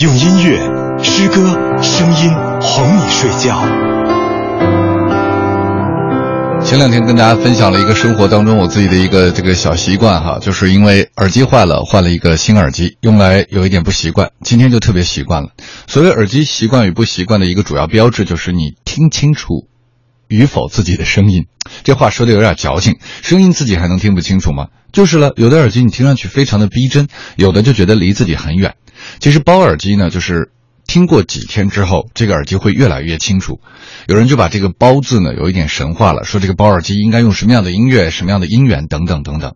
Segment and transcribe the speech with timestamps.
[0.00, 0.56] 用音乐、
[1.02, 1.34] 诗歌、
[1.82, 3.60] 声音哄你睡觉。
[6.64, 15.50] 前两天跟大家分享了一个生活当中我自己的一个这个小习惯哈，就是因为耳机坏了，换了一个新耳机，用来有一点不习惯，今天就特别习惯了。
[15.86, 19.66] 所谓耳机习惯与不习惯的一个主要标志，就是你听清楚
[20.30, 21.46] 与否自己的声音。
[21.82, 24.68] 这话说的有点矫情，声音自己还能听不清楚吗？
[24.92, 28.74] 就是了，有的耳机你听上去非常的逼真，有的就觉得离自己很远。
[29.18, 30.50] 其实包耳机呢，就是
[30.86, 33.60] 听过几天之后，这个耳机会越来越清楚。
[34.08, 39.54] 有人就把这个“包”字呢，有一点神化了，说这个包耳机应该用什么样的音乐、什么样的音源等等等等。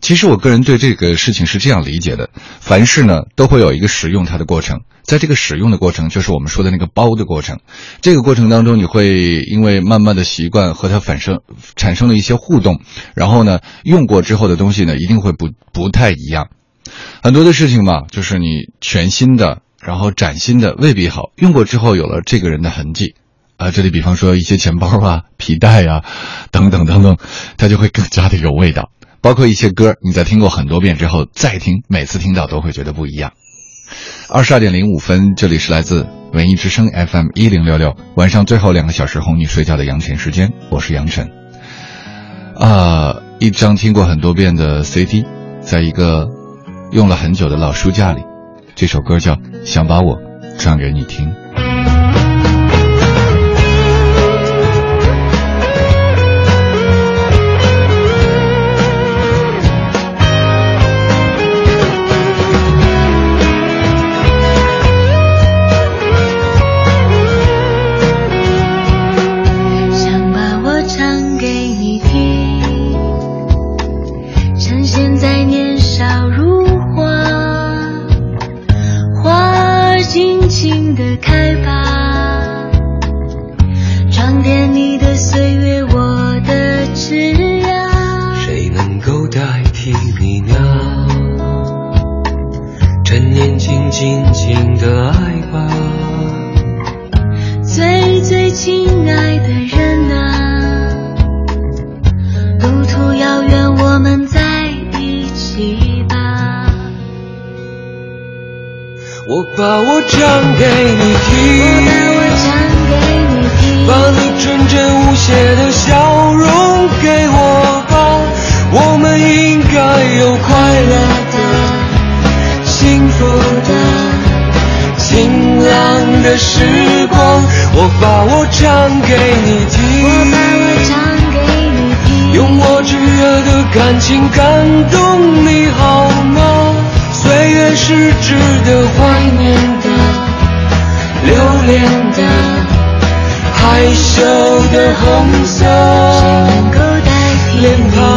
[0.00, 2.30] 其实我个人对这个事情是这样理解的：
[2.60, 7.60] 凡事呢都会有一个使用它的过程，在这个使用的过程，就是我们说的那个包的过程。
[8.02, 11.40] 这个过程当中，你会因为慢慢的习惯和它反生
[11.76, 12.82] 产生了一些互动，
[13.14, 16.50] 然后呢，用过之后的东西呢，一定会不不太一样。
[17.22, 23.14] 很多的事情嘛，就是你全新的，然后崭新的未必好，用过之后有了这个人的痕迹，
[23.56, 26.04] 啊，这里比方说一些钱包啊、皮带啊，
[26.52, 27.16] 等等等等，
[27.56, 28.90] 它就会更加的有味道。
[29.22, 33.32] 包括一些歌，你在听过很多遍之后再听，每次听到都会觉得不一样。
[34.28, 41.30] 二十二点零五分，这里是来自文艺之声 FM 一零六六，晚上最后两个小时哄你睡觉的杨晨时间，我是杨晨。
[42.56, 45.24] 啊，一张听过很多遍的 CD，
[45.60, 46.28] 在一个。
[46.90, 48.22] 用了很久的老书架里，
[48.74, 49.34] 这首歌叫
[49.66, 50.18] 《想把我
[50.58, 51.28] 唱给你听》。
[110.58, 111.30] 给你听，
[113.86, 116.44] 把你纯真无邪的笑容
[117.00, 117.36] 给我
[117.88, 117.94] 吧，
[118.72, 119.76] 我们应该
[120.18, 120.48] 有快
[120.82, 120.92] 乐
[121.32, 121.36] 的、
[122.64, 123.16] 幸福
[123.68, 123.70] 的、
[124.98, 125.68] 晴朗
[126.24, 127.16] 的时光。
[127.74, 128.60] 我把我唱
[129.02, 129.14] 给
[129.46, 130.90] 你听，我把我唱
[131.32, 131.36] 给
[131.70, 134.42] 你听，用我炙热的感情感
[134.90, 134.96] 动
[135.46, 135.48] 你
[135.78, 136.36] 好吗？
[137.12, 138.34] 岁月是值
[138.66, 138.98] 得怀
[139.38, 139.87] 念的。
[144.78, 145.64] 的红色。
[147.60, 148.07] 脸庞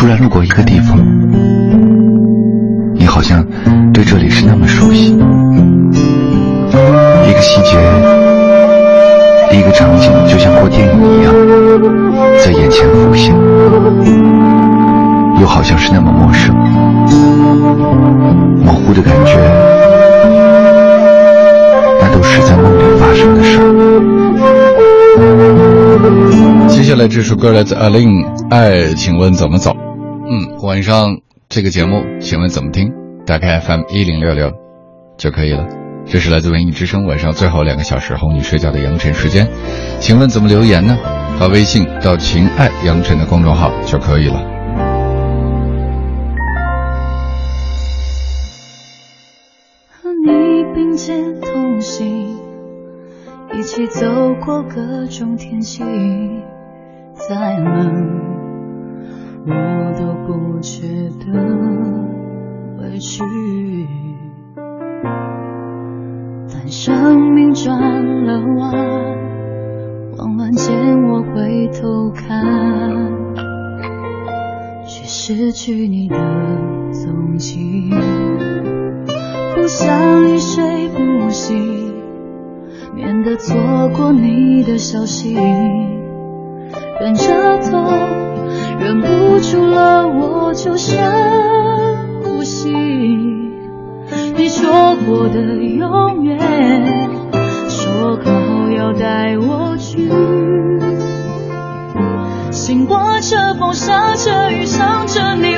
[0.00, 0.96] 突然路过一个地方，
[2.94, 3.46] 你好像
[3.92, 5.16] 对这里是那么熟悉，一
[7.34, 7.76] 个细节。
[9.52, 11.34] 一个场景就像过电影一样，
[12.42, 13.36] 在眼前浮现，
[15.38, 16.54] 又好像是那么陌生，
[18.64, 19.36] 模糊的感觉，
[22.00, 23.58] 那都是在梦里发生的事。
[26.68, 28.08] 接下来这首歌来自阿令，
[28.48, 29.76] 《爱》，请问怎么走？
[30.32, 32.92] 嗯，晚上这个节目，请问怎么听？
[33.26, 34.52] 打开 FM 一零六六
[35.18, 35.66] 就可以了。
[36.06, 39.48] 这是来自文艺之声晚上最后两个小时哄你睡觉的杨晨时间，
[39.98, 40.96] 请问怎么留言呢？
[41.36, 44.38] 发微信到“情爱杨晨”的公众号就可以了。
[50.00, 52.38] 和你并肩同行，
[53.52, 54.06] 一起走
[54.44, 55.82] 过各种天气，
[57.14, 58.20] 再冷
[59.46, 59.52] 我
[59.98, 60.86] 都不觉
[61.18, 61.26] 得
[62.78, 63.24] 委屈。
[66.52, 67.76] 但生命转
[68.24, 68.72] 了弯，
[70.16, 72.44] 慌乱间我回头看，
[74.86, 76.16] 却失去你的
[76.92, 77.90] 踪迹。
[79.56, 81.92] 不想一睡不醒，
[82.94, 83.56] 免得错
[83.96, 85.34] 过你的消息。
[87.00, 87.90] 忍着痛，
[88.80, 90.98] 忍不住了，我就深
[92.24, 92.72] 呼吸。
[94.34, 96.38] 你说过的永远，
[97.68, 100.10] 说好要带我去。
[102.50, 105.49] 心刮着风，下着雨，想着你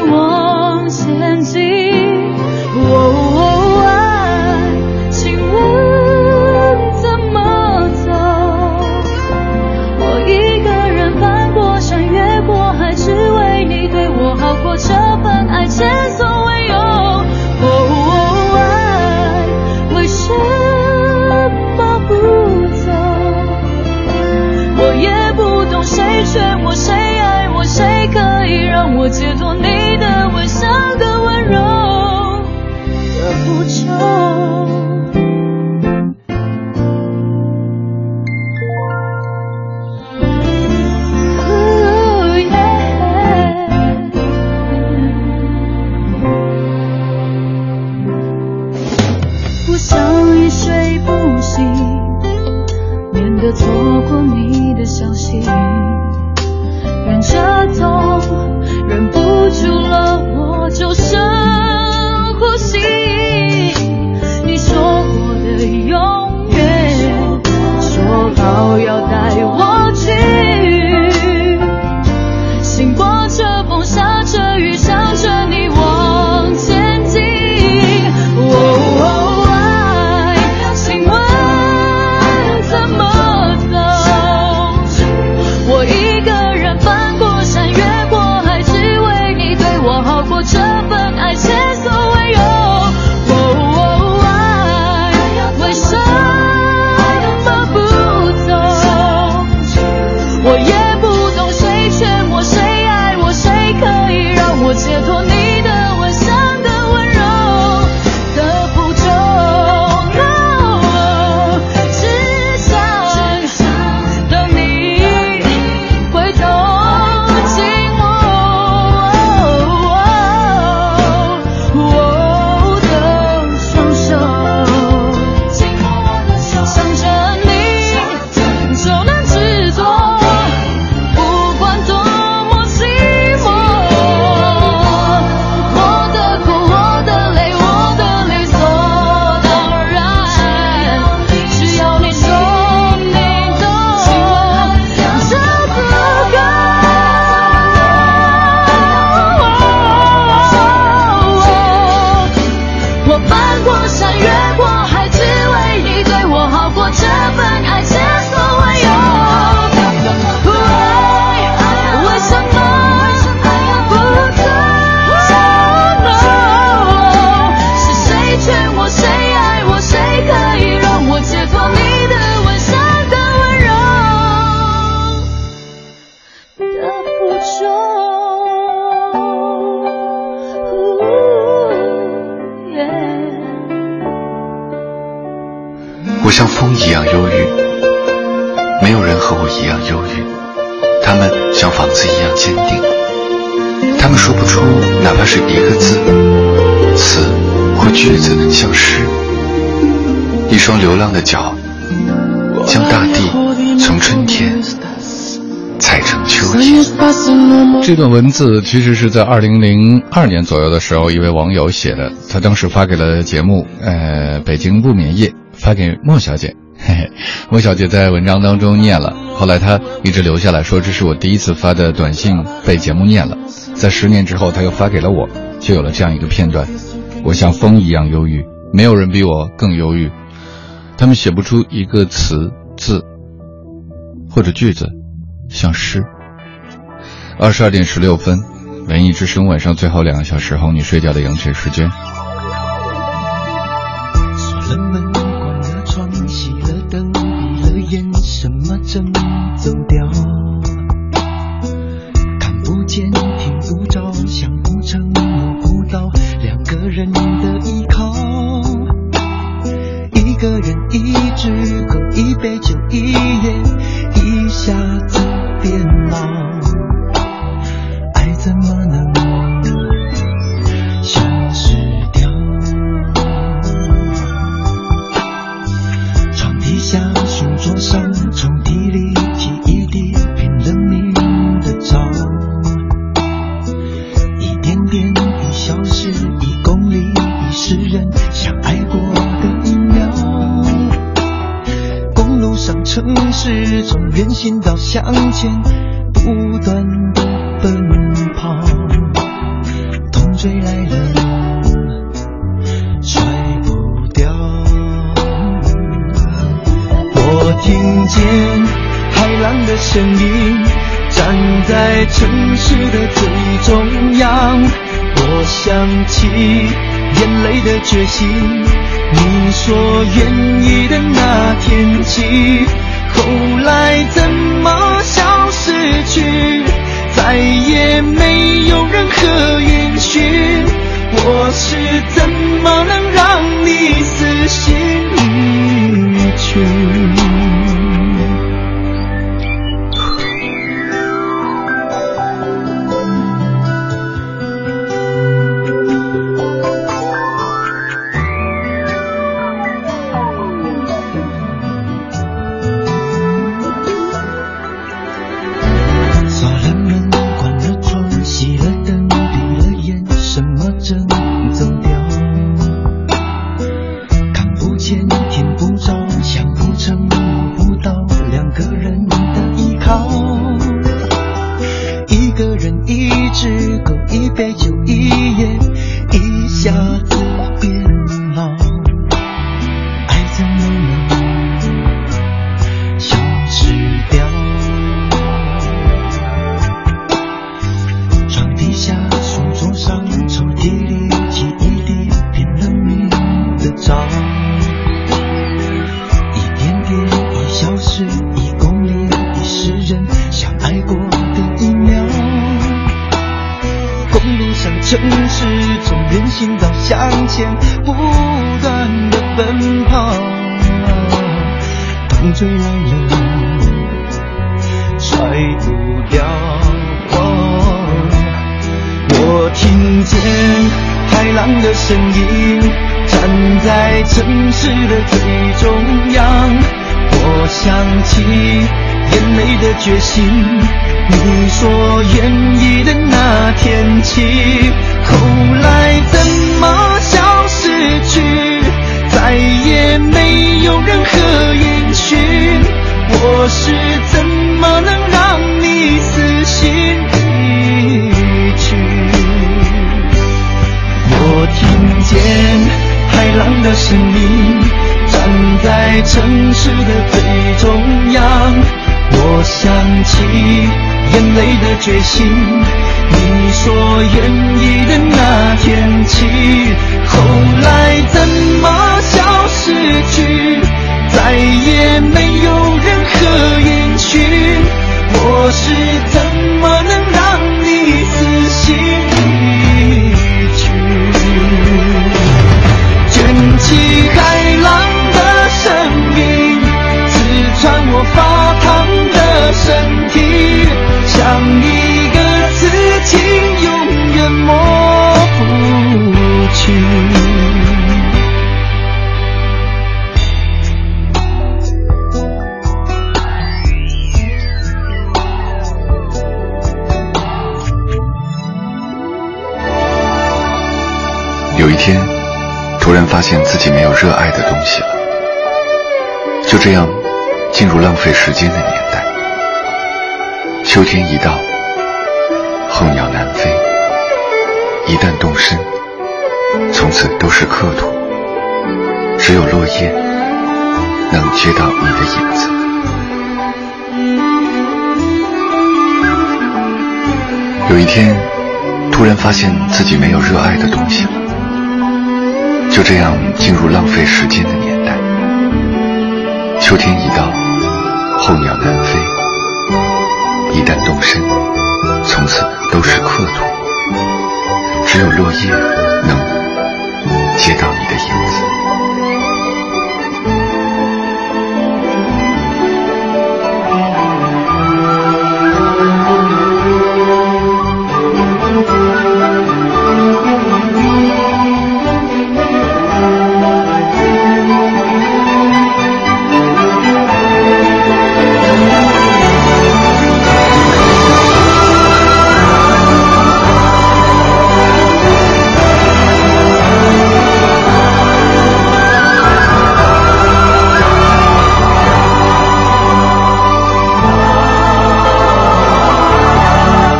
[54.20, 55.40] 你的消息
[57.06, 59.18] 忍着痛忍不
[59.50, 61.18] 住了我就深
[62.38, 62.78] 呼吸。
[64.44, 67.40] 你说过的永远
[67.80, 69.01] 说好要
[201.12, 201.54] 的脚，
[202.66, 204.60] 将大地从春天
[205.78, 206.82] 踩成秋天。
[207.82, 212.10] 这段文字其实是在二零零二年左右的时候，一位网友写的。
[212.30, 216.56] 他当时发给了节目，呃，北京不眠夜，发给莫小姐。
[216.78, 217.10] 嘿嘿，
[217.50, 223.36] 莫小姐在文章当中念了，后来她一直留下来说，这是我第一次发的短信被节目念了。
[223.74, 225.28] 在十年之后，她又发给了我，
[225.60, 226.66] 就有了这样一个片段。
[227.22, 230.10] 我像风一样忧郁，没有人比我更忧郁。
[231.02, 233.04] 他们写不出一个词字
[234.30, 234.88] 或者句子，
[235.50, 236.04] 像诗。
[237.40, 238.38] 二十二点十六分，
[238.86, 241.90] 文艺之声晚上最后两个小时哄你睡觉的羊群时间。
[317.92, 318.26] 决心，
[319.12, 322.64] 你说愿意的那天起，
[323.12, 323.22] 后
[323.62, 324.30] 来怎
[324.62, 326.64] 么消失去？
[327.14, 330.64] 再也没有任何音讯。
[331.14, 331.76] 我是
[332.14, 332.26] 怎
[332.62, 334.74] 么能让你死心
[335.14, 337.31] 离去？
[460.24, 462.26] 眼泪的决心，
[463.10, 463.16] 你
[463.52, 464.14] 说愿
[464.58, 466.26] 意的那天起，
[467.06, 467.12] 后
[467.62, 468.28] 来怎
[468.60, 469.72] 么消失
[470.12, 470.60] 去？
[471.08, 471.91] 再也
[493.04, 493.20] 情
[493.62, 494.54] 永远抹
[495.38, 495.42] 不
[496.54, 496.72] 去。
[511.58, 512.00] 有一天，
[512.80, 514.86] 突然发现自己没有热爱的东西了，
[516.46, 516.88] 就这样
[517.52, 519.11] 进入浪费时间的年代。
[520.72, 521.38] 秋天一到，
[522.70, 523.54] 候鸟南飞，
[524.86, 525.58] 一旦动身，
[526.72, 527.92] 从此都是客土，
[529.18, 529.92] 只有落叶
[531.12, 532.48] 能接到你的影子。
[537.68, 538.16] 有一天，
[538.90, 541.10] 突然发现自己没有热爱的东西了。
[542.70, 544.96] 就这样进入浪费时间的年代。
[546.58, 547.30] 秋天一到，
[548.20, 548.98] 候鸟南飞，
[550.84, 551.22] 动身，
[552.04, 553.44] 从此都是客途，
[554.86, 555.50] 只有落叶
[556.06, 556.18] 能
[557.36, 558.61] 接到你的影子。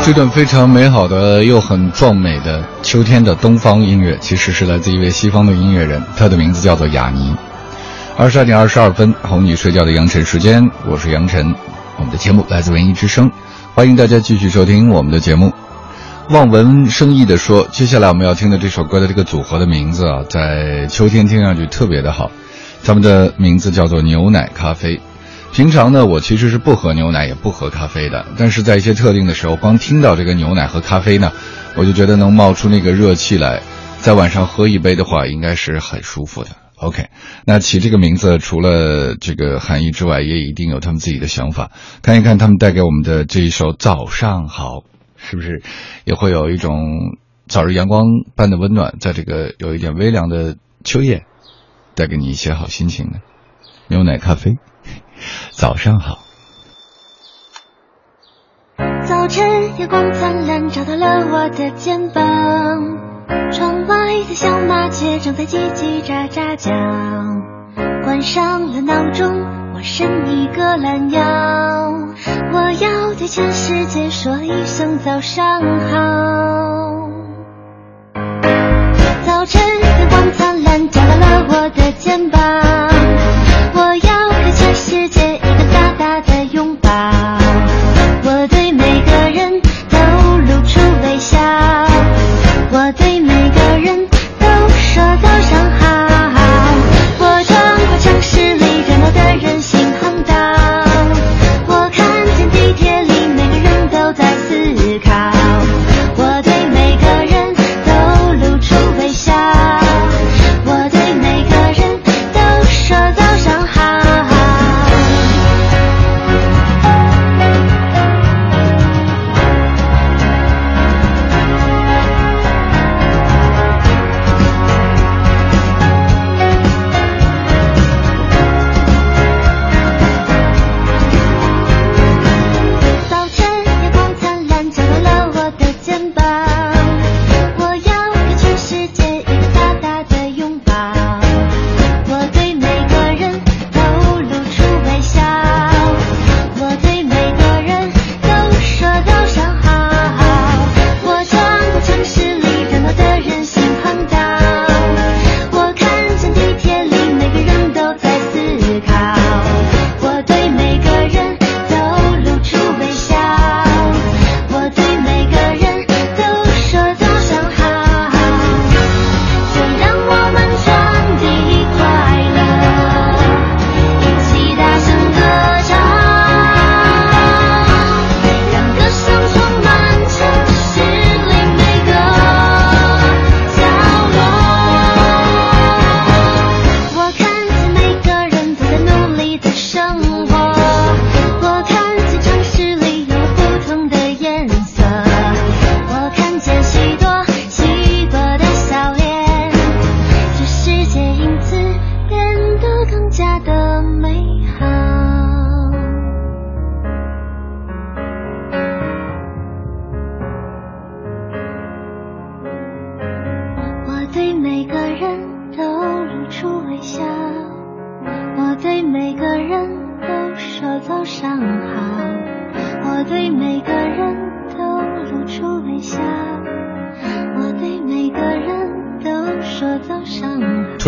[0.05, 7.33] 这段非常美好的又很壮美的秋天的东方音乐，其实是来自一位西方的音乐人，他的名字叫做雅尼。
[8.17, 11.55] 二十二点二十二分，哄你睡觉的杨晨时间，我是杨晨。
[11.99, 13.31] 我们的节目来自文艺之声，
[13.75, 15.53] 欢迎大家继续收听我们的节目。
[16.31, 22.29] 望文生义的说，接下来我们要听的这首歌的这个组合的名字啊，在秋天听上去特别的好，
[22.85, 25.01] 他们的名字叫做牛奶咖啡。
[25.53, 31.31] 平常呢，我其实是不喝牛奶也不喝咖啡的，但是在一些特定的时候，光听到这个牛奶和咖啡呢，
[31.77, 33.63] 我就觉得能冒出那个热气来，
[34.01, 36.49] 在晚上喝一杯的话，应该是很舒服的。
[36.77, 37.09] OK，
[37.45, 41.71] 那起这个名字除了这个含义之外，也一定有他们自己的想法。
[42.01, 44.79] 看一看他们带给我们的这一首《早上好》，
[45.17, 45.63] 是不是
[46.05, 51.27] 也会有一种早日阳光般的温暖，在这个有一点微凉的秋夜，
[51.95, 53.19] 带给你一些好心情呢？
[53.89, 54.57] 牛奶咖啡。
[55.51, 56.19] 早上好。
[59.05, 62.23] 早晨阳光灿烂，照到了我的肩膀。
[63.51, 66.73] 窗外的小麻雀正在叽叽喳喳叫。
[68.03, 69.31] 关上了闹钟，
[69.75, 71.23] 我伸一个懒腰。
[72.53, 77.09] 我要对全世界说一声早上好。
[79.25, 82.92] 早晨阳光灿烂，照到了我的肩膀。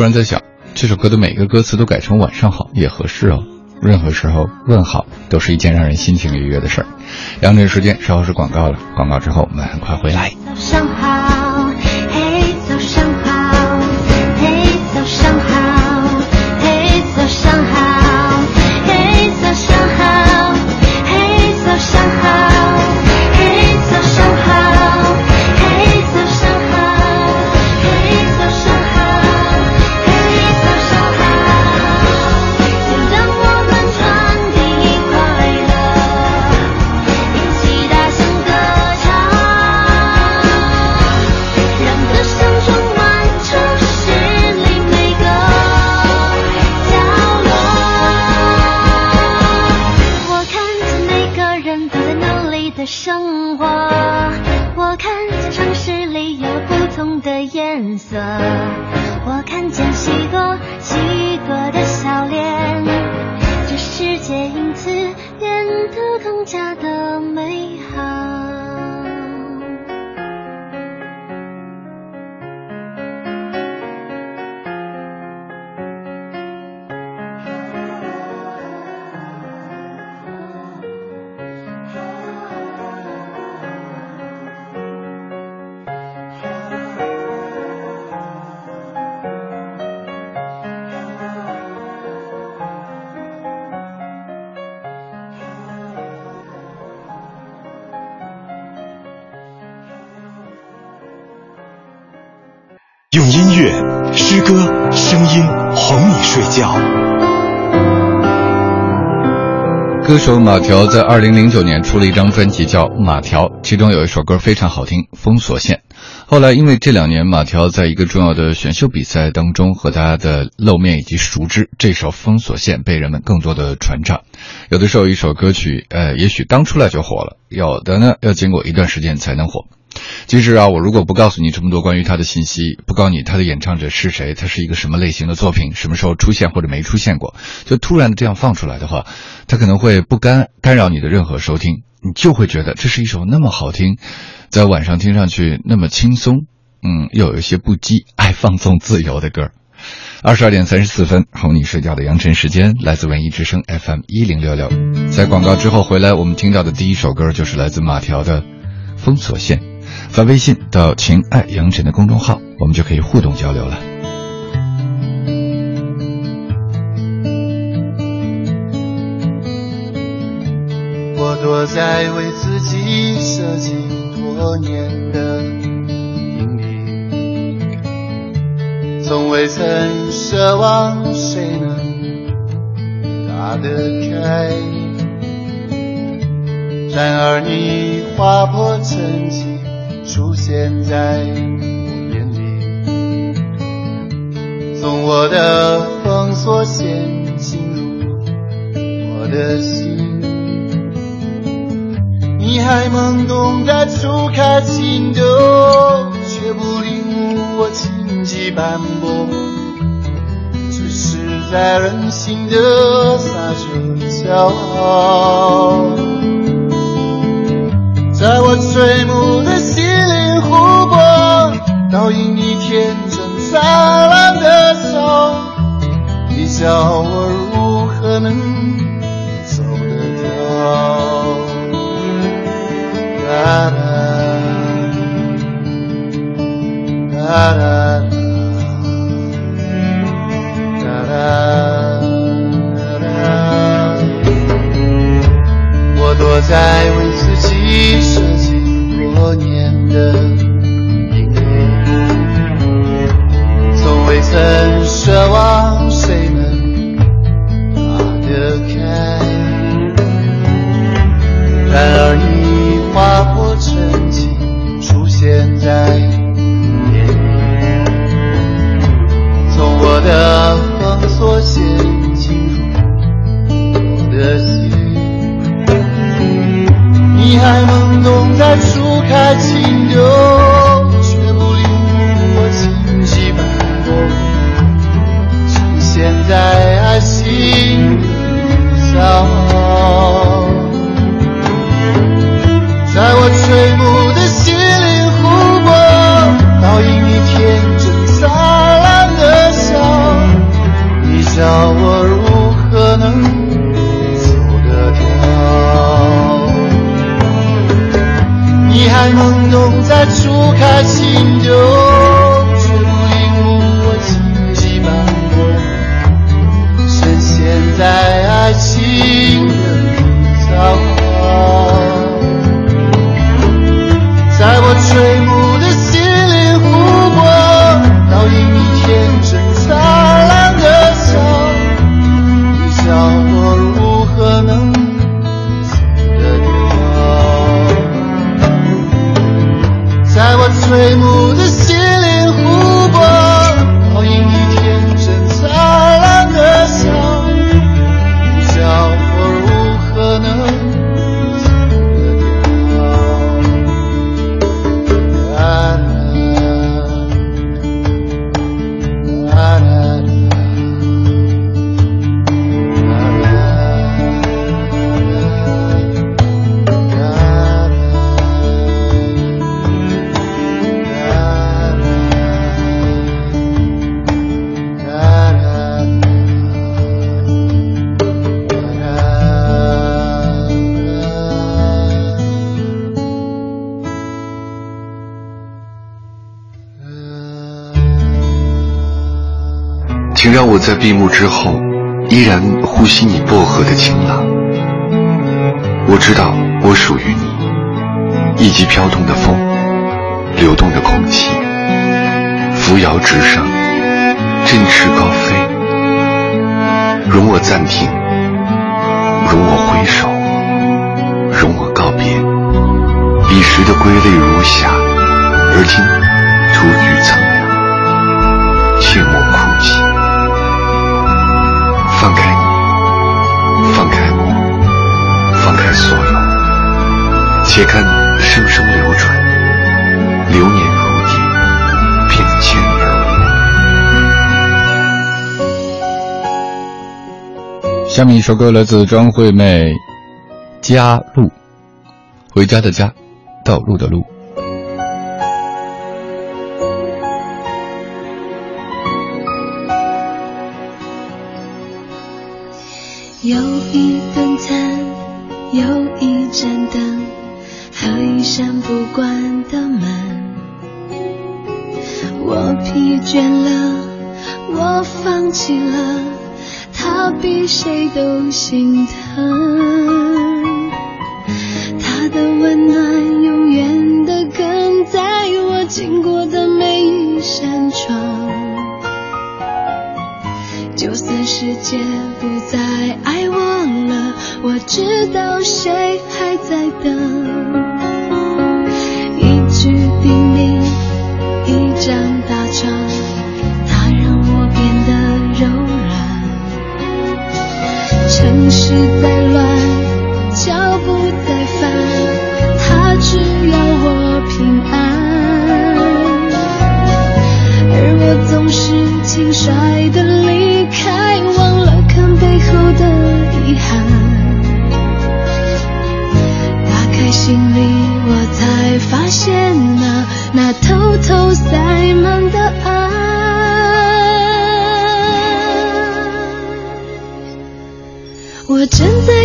[0.04, 0.42] 然在想，
[0.74, 3.42] 这首歌的每个歌词都改成晚上好也合适哦。
[3.80, 6.86] 任何时候问好都是一件让人心情愉悦的事儿。
[7.40, 10.30] 两点时间稍后是广告了，广告之后我们很快回来。
[110.14, 115.83] 歌手马条在二零零九年出了一张专辑叫《马条》，其中有一首歌非常好听，《封锁线》。
[116.27, 124.20] 后来因为这两年马条在一个重要的选秀比赛当中和大家的露面以及熟知，这首《封锁线》被人们更多的传唱。
[124.70, 129.64] 有的时候一首歌曲，呃，也许刚出来就火了，有的呢要经过一段时间才能火。
[130.26, 139.07] 其实啊，我如果不告诉你这么多关于他的信息，不告诉你他的演唱者是谁，他是一个什么类型的作品，什么时候出现或者没出现过，就突然的这样放出来的话，
[139.46, 143.98] 他可能会不干干扰你的任何收听，你就会觉得这是一首那么好听，
[144.48, 146.46] 在晚上听上去那么轻松，
[146.83, 149.50] 嗯，又有一些不羁、爱放纵自由的歌。
[150.22, 154.70] 二十二点三十四分，哄你睡觉的扬晨时间，来自文艺之声 FM 一零六六。
[155.11, 158.40] 在广告之后回来，我们听到的第一首歌就是来自马条的
[158.96, 159.59] 《封锁线》。
[160.10, 163.78] 发微信到“情爱杨晨”的公众号，我们就可以互动交流了。
[171.16, 173.74] 我躲在为自己设计
[174.14, 175.88] 多年的阴
[176.58, 177.80] 影，
[179.02, 181.76] 从未曾奢望谁能
[183.28, 184.50] 打得开。
[186.94, 189.53] 然而你划破曾经，
[190.06, 191.24] 出现在我
[192.12, 192.38] 眼里，
[194.80, 198.22] 从我的封锁线进入
[199.18, 200.20] 我的心。
[202.38, 205.20] 你还懵懂的初开情窦，
[206.28, 207.02] 却不领
[207.34, 209.26] 悟我情急斑驳，
[210.70, 211.16] 只是
[211.50, 213.64] 在任性的撒着
[214.08, 214.32] 骄
[214.78, 215.80] 傲。
[218.12, 219.83] 在我垂暮的心
[220.54, 220.94] 湖泊，
[221.90, 223.18] 倒映你天真
[223.50, 223.60] 灿
[224.08, 224.92] 烂的笑。
[226.28, 228.32] 你叫我如何能
[229.44, 229.90] 走得
[230.20, 230.24] 掉？
[233.26, 233.30] 哒
[233.70, 233.76] 哒
[237.10, 237.56] 哒哒
[241.02, 241.12] 哒
[242.76, 243.02] 哒哒。
[245.96, 246.52] 我躲在
[246.92, 247.48] 为自己
[248.00, 248.46] 设计
[249.14, 249.94] 多年的
[254.34, 256.96] 很奢望谁能
[257.72, 257.80] 打
[258.26, 258.74] 得开。
[261.70, 263.70] 然而你划破沉
[264.10, 264.26] 寂，
[264.84, 266.10] 出现在眼
[266.92, 266.94] 里，
[269.54, 270.10] 从我的
[270.80, 271.62] 封锁线
[272.14, 272.56] 进入
[273.70, 274.50] 我的心。
[277.16, 279.36] 你还懵懂在初开
[390.84, 391.62] 闭幕之后，
[392.10, 394.22] 依然呼吸你薄荷的晴朗。
[395.88, 397.14] 我知道我属于
[398.36, 399.34] 你，一季飘动的风，
[400.36, 401.30] 流动的空气，
[402.52, 403.46] 扶摇直上，
[404.44, 405.34] 振翅高飞。
[407.08, 407.88] 容我暂停，
[409.30, 410.06] 容我回首，
[411.40, 412.04] 容我告别。
[413.26, 415.82] 彼时的归类如霞，而今
[416.52, 417.18] 突遇苍
[422.04, 422.20] 放开。
[423.62, 423.96] 你，放开。
[424.12, 424.20] 我，
[425.42, 426.02] 放开所有，
[427.46, 427.82] 且看
[428.20, 429.08] 生生流转，
[430.30, 431.16] 流年如蝶，
[432.10, 432.84] 变迁而
[437.88, 439.72] 下面一首歌来自张惠妹，
[440.60, 441.22] 《家路》，
[442.34, 442.92] 回家的家，
[443.46, 444.04] 道路的路。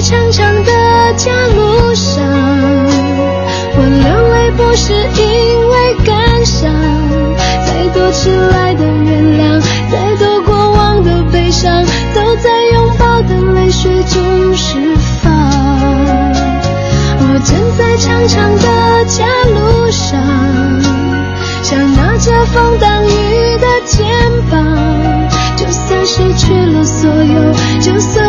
[0.01, 0.71] 长长的
[1.17, 2.23] 家路上，
[3.75, 6.71] 我流泪不是因为感伤，
[7.65, 11.85] 再多迟来的原谅，再多过往的悲伤，
[12.15, 15.33] 都在拥抱的泪水中释放。
[17.21, 20.17] 我站在长长的家路上，
[21.62, 24.07] 想拿着风挡雨的肩
[24.49, 24.65] 膀，
[25.57, 28.28] 就算失去了所有，就算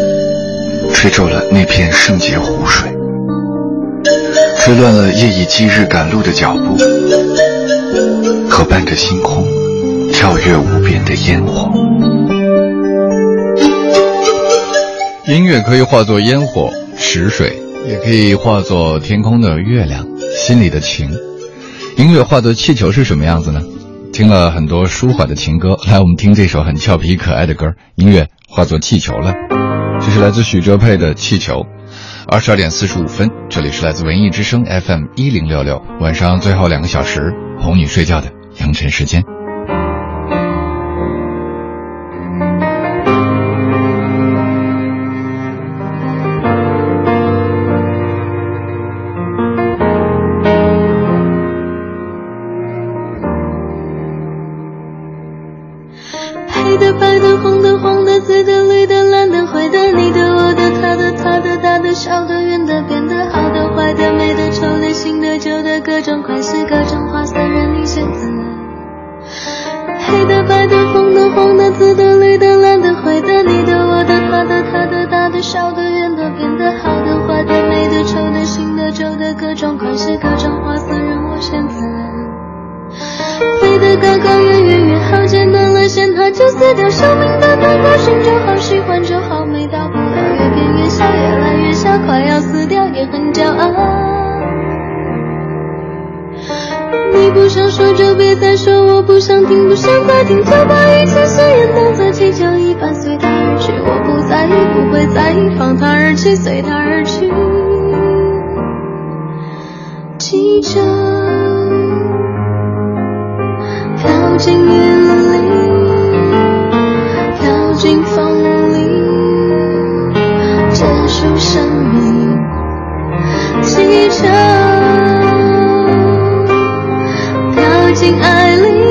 [1.01, 2.87] 吹皱了那片圣洁湖水，
[4.59, 6.77] 吹乱了夜以继日赶路的脚步，
[8.47, 9.43] 和伴着星空
[10.13, 11.71] 跳跃无边的烟火。
[15.25, 20.05] 音乐可以化作烟火、池水，也可以化作天空的月亮、
[20.37, 21.09] 心里的情。
[21.97, 23.63] 音乐化作气球是什么样子呢？
[24.13, 27.73] 听了很多舒缓的情歌，来，我们听这首很俏皮可爱的歌。
[27.95, 29.33] 音乐化作气球了，
[30.03, 31.59] 这是来自许哲佩的《气球》。
[32.27, 39.23] 二十二点四十五分，这里是来自文艺之声 FM 一零六六，晚上最后两个小时哄你睡觉的凌晨时间。
[98.01, 103.71] 就别再说，我不想听，不想再听，就把一切誓言当作气球一般随它而去。
[103.85, 107.31] 我不在意，不会在意，放它而去，随它而去。
[110.17, 110.81] 气球。
[113.97, 114.71] 飘进云
[115.31, 115.37] 里，
[117.39, 118.79] 飘进风里，
[120.71, 121.61] 结束生
[121.93, 122.35] 命。
[123.61, 124.25] 气球
[128.01, 128.90] 飘进爱里，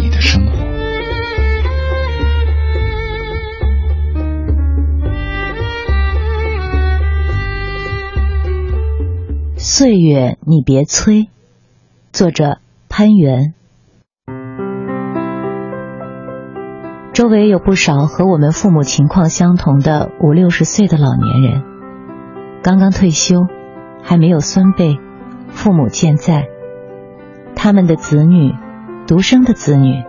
[9.73, 11.29] 岁月，你别催。
[12.11, 12.57] 作者
[12.89, 13.53] 潘源。
[17.13, 21.63] 周围有不少和我们父母情况相同的五六十岁的老年人，
[22.61, 23.47] 刚刚退休，
[24.03, 24.99] 还没有孙辈，
[25.47, 26.49] 父母健在。
[27.55, 28.53] 他们的子女，
[29.07, 30.03] 独生的子女，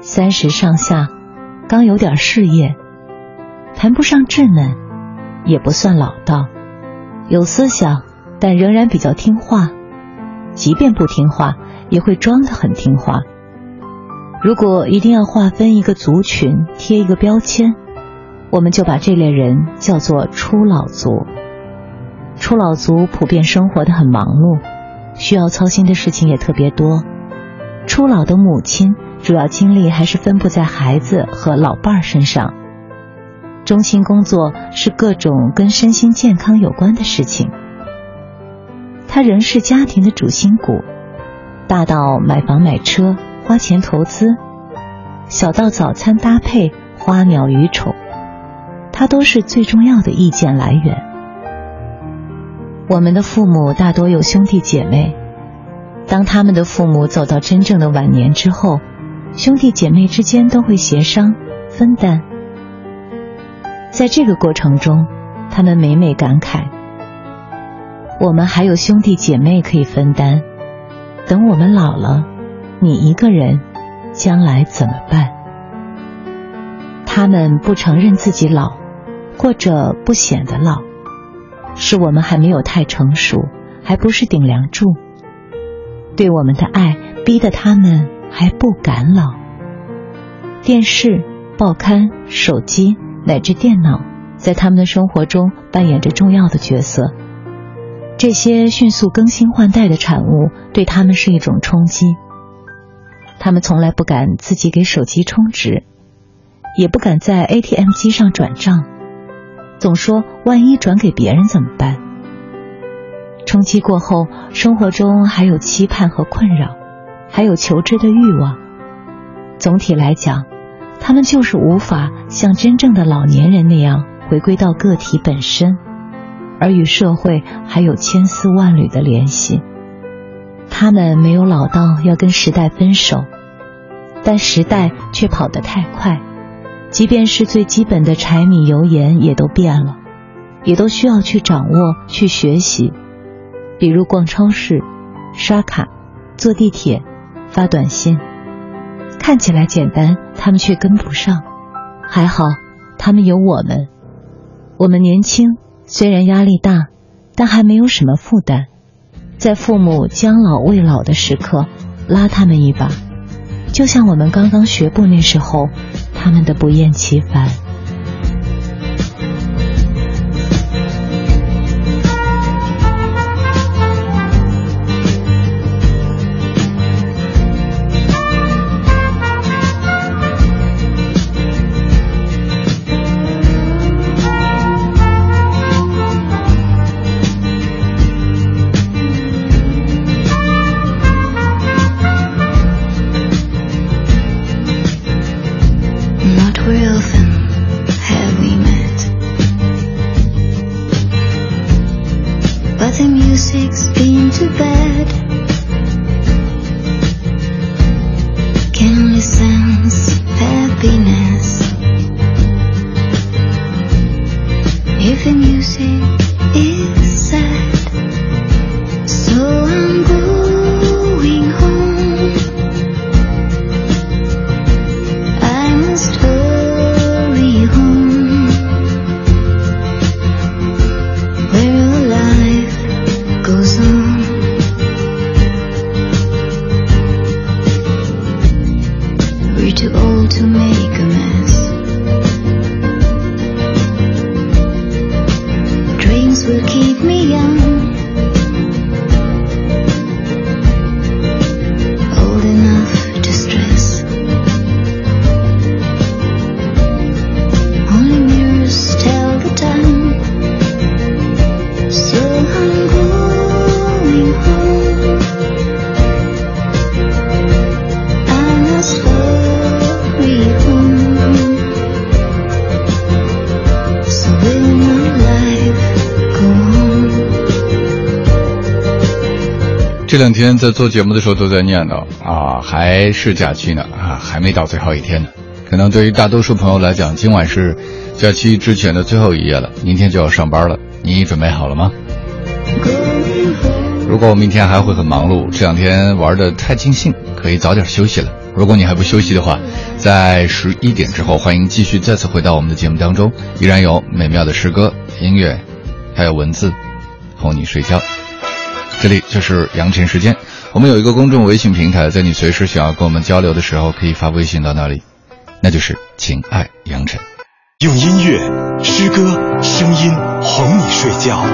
[0.00, 1.08] 三十上下，
[1.68, 2.76] 刚有点事业，
[3.74, 4.76] 谈不上稚嫩，
[5.44, 6.46] 也不算老道，
[7.28, 8.04] 有思想。
[8.42, 9.70] 但仍然比较听话，
[10.52, 11.54] 即便不听话，
[11.90, 13.20] 也会装得很听话。
[14.42, 17.76] 如果一定要划分一个族群，贴一个标签，
[18.50, 21.24] 我们就把这类人叫做初老族。
[22.34, 24.58] 初老族普遍生活的很忙碌，
[25.14, 27.04] 需要操心的事情也特别多。
[27.86, 32.54] 初老的母亲主要精力还是分布在孩子和老伴儿身上，
[33.64, 37.52] 中心工作是各种跟身心健康有关的事情。
[39.14, 40.80] 他仍是家庭的主心骨，
[41.68, 44.36] 大到买房买车花钱投资，
[45.26, 47.94] 小到早餐搭配花鸟鱼虫，
[48.90, 51.02] 他都是最重要的意见来源。
[52.88, 55.14] 我们的父母大多有兄弟姐妹，
[56.06, 58.80] 当他们的父母走到真正的晚年之后，
[59.34, 61.34] 兄弟姐妹之间都会协商
[61.68, 62.22] 分担。
[63.90, 65.06] 在这个过程中，
[65.50, 66.80] 他们每每感慨。
[68.24, 70.42] 我们还有兄弟姐妹可以分担，
[71.26, 72.24] 等我们老了，
[72.78, 73.58] 你一个人，
[74.12, 75.32] 将来怎么办？
[77.04, 78.74] 他们不承认自己老，
[79.36, 80.82] 或者不显得老，
[81.74, 83.48] 是我们还没有太成熟，
[83.82, 84.94] 还不是顶梁柱。
[86.14, 89.34] 对我们的爱，逼得他们还不敢老。
[90.62, 91.24] 电视、
[91.58, 92.96] 报刊、手机
[93.26, 94.00] 乃至电脑，
[94.36, 97.12] 在他们的生活中扮演着重要的角色。
[98.22, 102.06] 这些迅速更新换代的产物对他们是一种冲击。
[103.40, 105.82] 他们从来不敢自己给手机充值，
[106.78, 108.84] 也不敢在 ATM 机上转账，
[109.80, 111.98] 总说万一转给别人怎么办？
[113.44, 116.76] 冲击过后，生活中还有期盼和困扰，
[117.28, 118.56] 还有求知的欲望。
[119.58, 120.44] 总体来讲，
[121.00, 125.76] 他们就是无法像真正的老年人那样回归到个体本身。
[126.62, 129.60] 而与社会还有千丝万缕的联系，
[130.70, 133.24] 他们没有老到要跟时代分手，
[134.22, 136.20] 但时代却跑得太快，
[136.90, 139.96] 即便是最基本的柴米油盐也都变了，
[140.62, 142.92] 也都需要去掌握、去学习。
[143.80, 144.84] 比如逛超市、
[145.34, 145.88] 刷卡、
[146.36, 147.02] 坐地铁、
[147.48, 148.20] 发短信，
[149.18, 151.42] 看起来简单，他们却跟不上。
[152.08, 152.44] 还好，
[152.98, 153.88] 他们有我们。
[154.78, 155.56] 我们年轻，
[155.86, 156.88] 虽然压力大，
[157.34, 158.66] 但还没有什么负担。
[159.38, 161.66] 在父母将老未老的时刻，
[162.06, 162.90] 拉他们一把，
[163.72, 165.68] 就像我们刚刚学步那时候，
[166.14, 167.50] 他们的不厌其烦。
[280.42, 285.28] 天在做节目的时候都在念叨啊，还是假期呢啊，还没到最后一天呢。
[285.70, 287.76] 可能对于大多数朋友来讲，今晚是
[288.16, 290.76] 假期之前的最后一夜了，明天就要上班了。
[291.02, 291.92] 你准备好了吗？
[294.08, 298.28] 如果我明天还会很忙碌，这两天玩的太尽兴，可以早点休息了。
[298.54, 299.58] 如果你还不休息的话，
[299.96, 305.58] 在十一点之后，欢迎继续再次回到我们的节目当中，依然有美妙的诗歌、音乐，
[306.14, 306.72] 还有文字
[307.36, 308.02] 哄你睡觉。
[309.02, 310.36] 这里就是杨晨时间，
[310.72, 315.02] 我们有一个公众微信平台，在你随时想要跟我们交流的时候，可以发微信到那里，
[315.60, 317.20] 那就是情爱杨晨。
[317.80, 318.38] 用音乐、
[318.80, 321.44] 诗歌、声音哄你睡觉。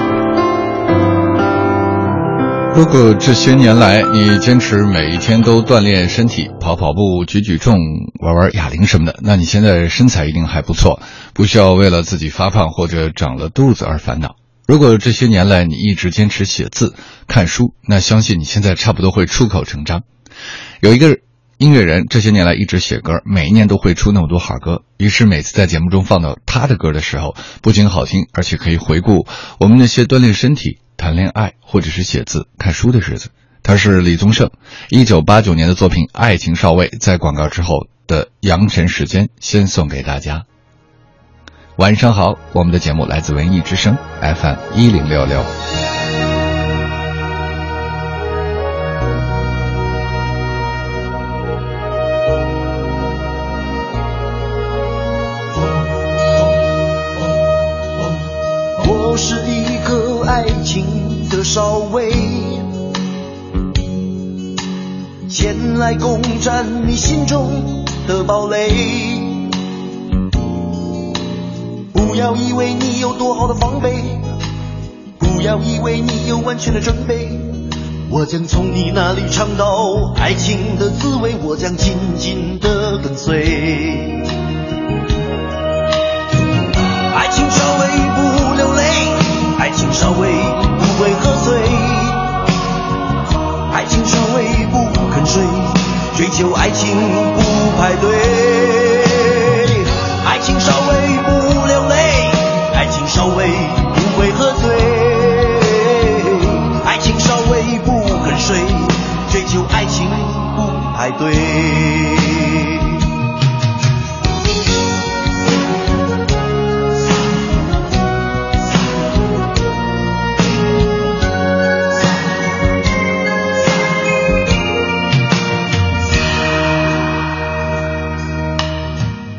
[2.75, 7.77] 如果这些年来你坚持每一天都锻炼身体，跑跑步、举举重、
[8.21, 11.01] 玩玩哑铃什么的，那你现在身材一定还不错，
[11.33, 14.35] 不需要为了自己发胖或者长了肚子而烦恼。
[14.69, 16.93] 如果这些年来你一直坚持写字、
[17.27, 20.03] 看书，那相信你现在差不多会出口成章。
[20.79, 21.17] 有一个
[21.57, 29.25] 音乐人这些年来一直写歌，每一年都会出那么多好歌，于是每次在节目中放到他的歌的时候，不仅好听，而且可以回顾
[29.59, 33.31] 我们那些锻炼身体、谈恋爱或者是写字、看书的日子。
[33.63, 34.51] 他是李宗盛，
[34.89, 40.45] 一九八九年的作品《爱情少尉》在广告之后的扬尘时间，先送给大家。
[41.79, 45.41] 晚上好，我们的节目来自文艺之声 FM 一零六六。
[58.85, 60.85] 我是一个爱情
[61.29, 62.11] 的少尉，
[65.29, 69.28] 前来攻占你心中的堡垒。
[71.99, 73.91] 不要以为你有多好的防备，
[75.19, 77.29] 不要以为你有完全的准备。
[78.09, 84.23] 我将从你那里尝到爱情的滋味，我将紧紧的跟随。
[87.15, 87.85] 爱情稍微
[88.15, 88.21] 不
[88.55, 88.81] 流泪，
[89.59, 90.29] 爱情稍微
[90.79, 91.59] 不会喝醉，
[93.73, 94.77] 爱情稍微不
[95.11, 95.43] 肯睡，
[96.15, 96.95] 追求爱情
[97.35, 97.41] 不
[97.77, 98.07] 排队。
[100.25, 100.71] 爱情稍，
[103.19, 103.45] 稍微
[103.95, 104.71] 不会喝醉
[106.85, 107.91] 爱情稍微不
[108.23, 108.57] 肯睡
[109.29, 110.07] 追求爱情
[110.55, 110.61] 不
[110.95, 111.33] 排队。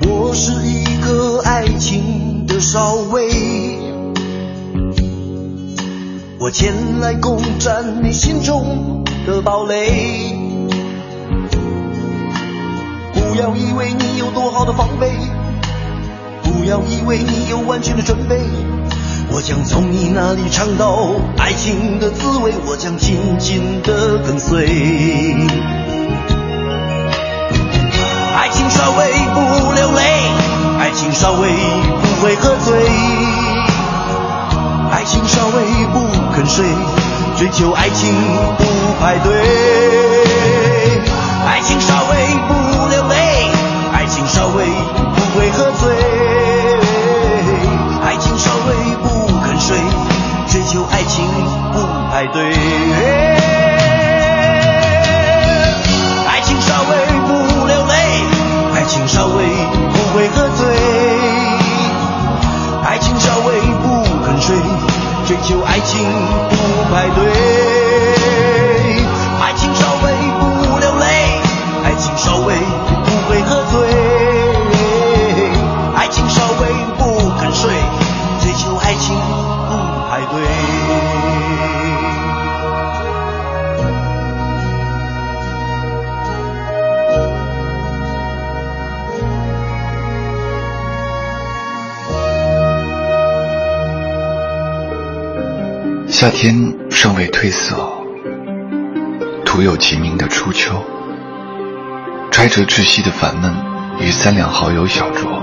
[0.03, 3.30] 我是一个爱情的稍微
[6.43, 10.35] 我前来攻占你心中的堡垒。
[13.13, 15.13] 不要以为你有多好的防备，
[16.43, 18.41] 不要以为你有完全的准备。
[19.31, 24.65] 我将从你那里尝到爱情的滋味，我将紧紧的跟随。
[28.35, 30.01] 爱情稍微不流泪，
[30.79, 31.51] 爱情稍微
[32.01, 32.89] 不会喝醉，
[34.91, 35.63] 爱情稍微
[35.93, 36.65] 不肯睡，
[37.37, 38.15] 追求爱情
[38.57, 38.65] 不
[38.99, 39.31] 排队。
[41.47, 42.17] 爱情稍微
[42.49, 42.55] 不
[42.89, 43.51] 流泪，
[43.93, 45.93] 爱情稍微不会喝醉，
[48.03, 48.73] 爱情稍微
[49.03, 49.77] 不肯睡，
[50.51, 51.27] 追求爱情
[51.75, 52.55] 不排队。
[65.51, 66.01] 有爱情
[66.49, 67.80] 不排队。
[96.21, 97.75] 夏天尚未褪色，
[99.43, 100.85] 徒有其名的初秋。
[102.31, 103.51] 揣着窒息的烦闷，
[104.01, 105.41] 与三两好友小酌。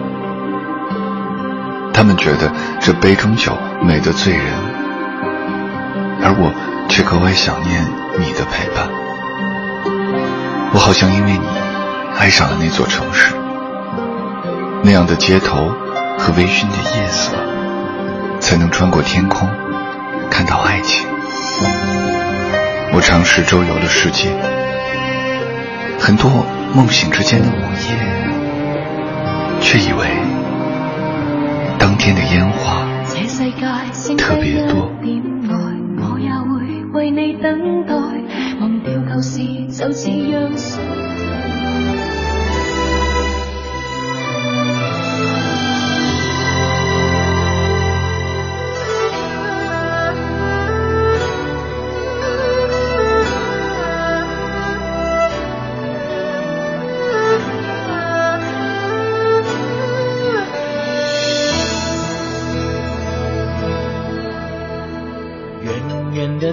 [1.92, 4.44] 他们觉得这杯中酒美得醉人，
[6.22, 6.54] 而我
[6.88, 7.84] 却格外想念
[8.20, 8.88] 你的陪伴。
[10.74, 11.48] 我好像因为你
[12.20, 13.34] 爱上了那座城市，
[14.84, 15.72] 那样的街头
[16.20, 17.34] 和微醺的夜色，
[18.40, 19.50] 才能穿过天空。
[20.30, 21.08] 看到爱情，
[22.94, 24.30] 我尝试周游了世界，
[26.00, 27.98] 很多梦醒之间的午夜，
[29.60, 30.08] 却以为
[31.80, 32.86] 当天的烟花
[34.18, 34.92] 特别多。
[36.00, 37.94] 我也會為你等待，
[38.60, 40.56] 忘掉舊事就似樣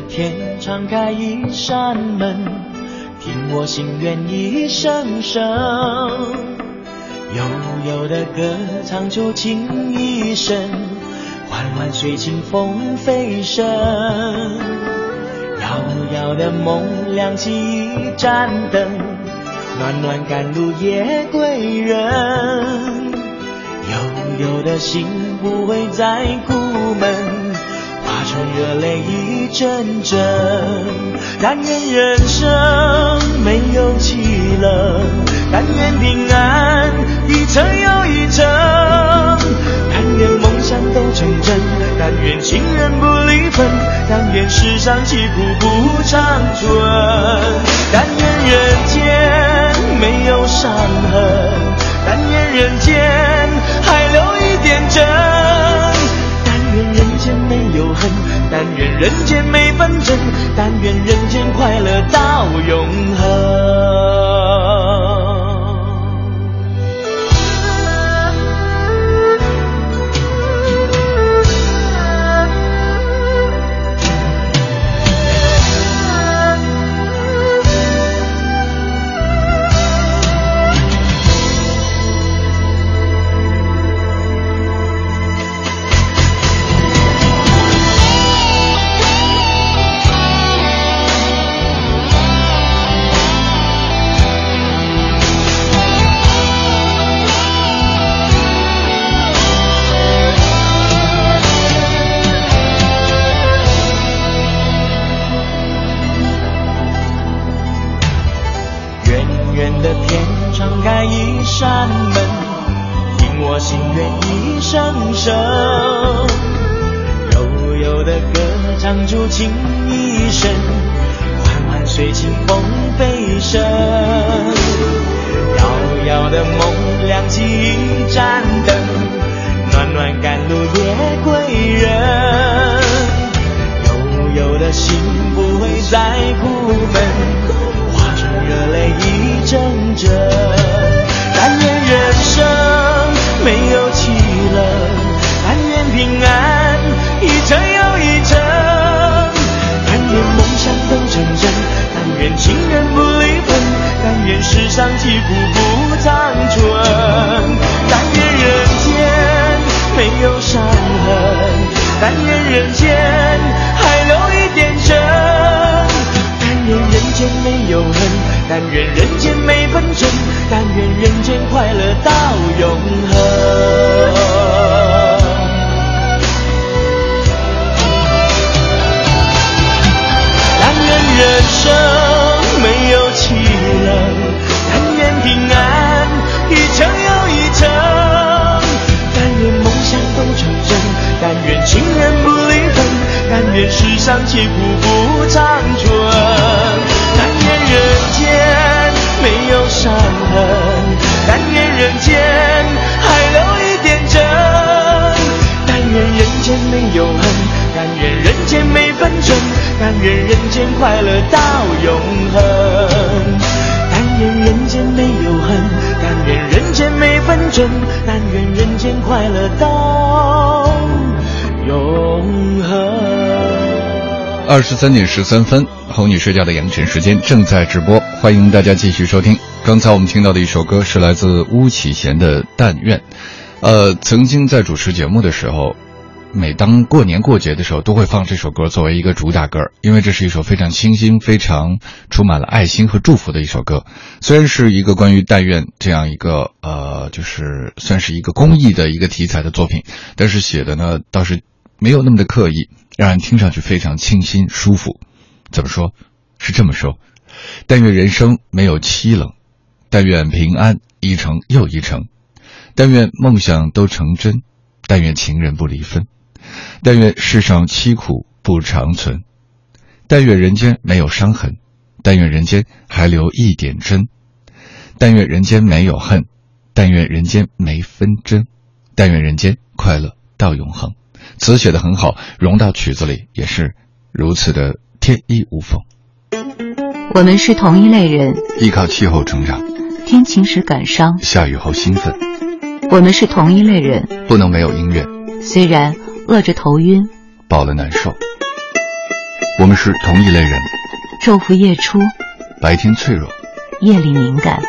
[0.09, 2.37] 天敞开一扇门，
[3.21, 5.43] 听我心愿一声声，
[7.35, 7.43] 悠
[7.87, 10.71] 悠的歌唱出情意深，
[11.49, 13.67] 缓缓随清风飞升，
[15.61, 15.81] 遥
[16.15, 18.87] 遥的梦亮起一盏灯，
[19.79, 22.05] 暖暖赶路夜归人，
[23.91, 25.07] 悠悠的心
[25.43, 26.55] 不会再苦
[27.01, 27.34] 闷。
[28.57, 30.19] 热泪一阵阵。
[31.43, 32.49] 但愿人生
[33.45, 34.17] 没有凄
[34.61, 35.01] 冷，
[35.53, 36.91] 但愿平安
[37.29, 38.47] 一程又一程，
[39.93, 41.61] 但愿梦想都成真，
[41.99, 43.67] 但愿情人不离分，
[44.09, 46.23] 但愿世上疾苦不长
[46.55, 46.71] 存，
[47.93, 48.55] 但愿人
[48.87, 48.95] 间
[50.01, 50.73] 没有伤
[51.13, 51.15] 痕，
[52.07, 52.95] 但愿人间
[53.83, 55.05] 还留一点真。
[56.47, 58.11] 但愿人间没有恨，
[58.51, 60.17] 但愿人间没纷争，
[60.57, 62.87] 但愿人间快乐到永
[63.17, 64.84] 恒。
[127.37, 127.74] 梦亮
[209.81, 211.39] 但愿人间快乐到
[211.85, 212.01] 永
[212.33, 212.43] 恒。
[213.91, 215.57] 但愿人间没有恨，
[216.03, 217.69] 但愿人间没纷争，
[218.07, 220.71] 但愿人间快乐到
[221.67, 222.71] 永恒。
[224.47, 229.39] 二十三点十三分，哄你睡觉的杨晨时间正在直播，欢迎大家继续收听。
[229.65, 232.99] 刚才我们听到的一首歌是来自巫启贤的《但愿》。
[233.61, 235.75] 呃，曾经在主持节目的时候，
[236.35, 241.79] 每当过年过节的时候，都会放这首歌作为一个主打歌，因为这是一首非常清新、非常
[242.11, 243.87] 充满了爱心和祝福的一首歌。
[244.21, 249.85] 虽然是一个关于但愿这样一个呃，就是算是一个公益的一个题材的作品，
[250.17, 251.43] 但是写的呢倒是
[251.79, 254.99] 没有那么的刻意，让人听上去非常清新舒服。
[255.53, 255.93] 怎么说？
[256.39, 256.99] 是这么说：
[257.69, 259.35] 但愿人生没有凄冷，
[259.89, 262.09] 但愿平安一程又一程，
[262.75, 264.43] 但愿梦想都成真，
[264.89, 266.07] 但愿情人不离分，
[266.83, 269.23] 但愿世上凄苦不长存，
[270.07, 271.57] 但愿人间没有伤痕，
[272.03, 274.09] 但愿人间还留一点真，
[274.99, 276.25] 但愿人间没有恨，
[276.75, 278.47] 但愿人间没纷争，
[278.95, 280.93] 但愿人间快乐到永恒。
[281.39, 283.75] 词写的很好，融到曲子里也是
[284.13, 285.81] 如此的天衣无缝。
[287.15, 289.63] 我们是同一类人，依靠气候成长，
[290.05, 292.15] 天晴时感伤；下雨后兴奋。
[292.91, 295.07] 我们是同一类人，不能没有音乐，
[295.41, 295.95] 虽然
[296.27, 297.07] 饿着头晕，
[297.49, 298.15] 饱了难受。
[299.61, 300.59] 我们是同一类人，
[301.23, 301.99] 昼伏夜出，
[302.61, 303.29] 白天脆弱，
[303.81, 304.63] 夜里敏感。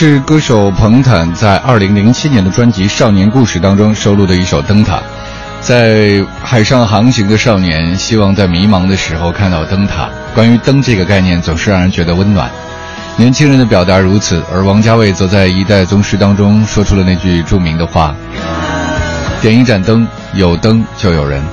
[0.00, 4.96] 是歌手彭坦在二零零七年的专辑《少年故事》当中收录的一首《灯塔》。
[5.60, 10.08] 在海上航行的少年，希望在迷茫的时候看到灯塔。
[10.34, 12.50] 关于灯这个概念，总是让人觉得温暖。
[13.18, 18.14] 年轻人的表达如此，而王家卫则在《一代宗师》当中说出了那句著名的话
[19.42, 21.44] ：“点一盏灯，有灯就有人。”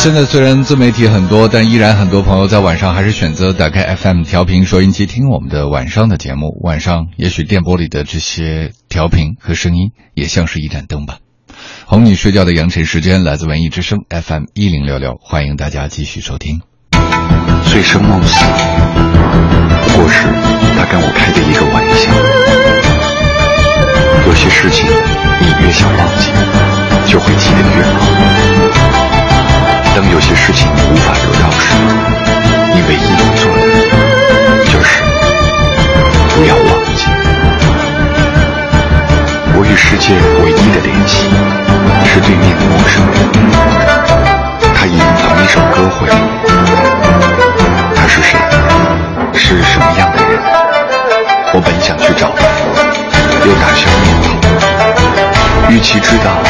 [0.00, 6.58] 现在虽然自媒体很多，但依然很多朋友在晚上还是选择打开 FM 调频收音机听我们的晚上的节目。
[6.64, 11.18] 晚上也许电波里的这些调频和声音，也像是一盏灯吧。
[11.84, 16.62] 哄你睡觉的扬晨时间来自文艺之声 FM 一零六六，欢迎大家继续收听。
[17.66, 18.42] 醉生梦死，
[19.84, 20.24] 不过是
[20.78, 22.10] 他跟我开的一个玩笑。
[24.26, 24.86] 有些事情
[25.42, 26.32] 你越想忘记，
[27.06, 28.69] 就会记得越牢。
[55.70, 56.42] 与其知道，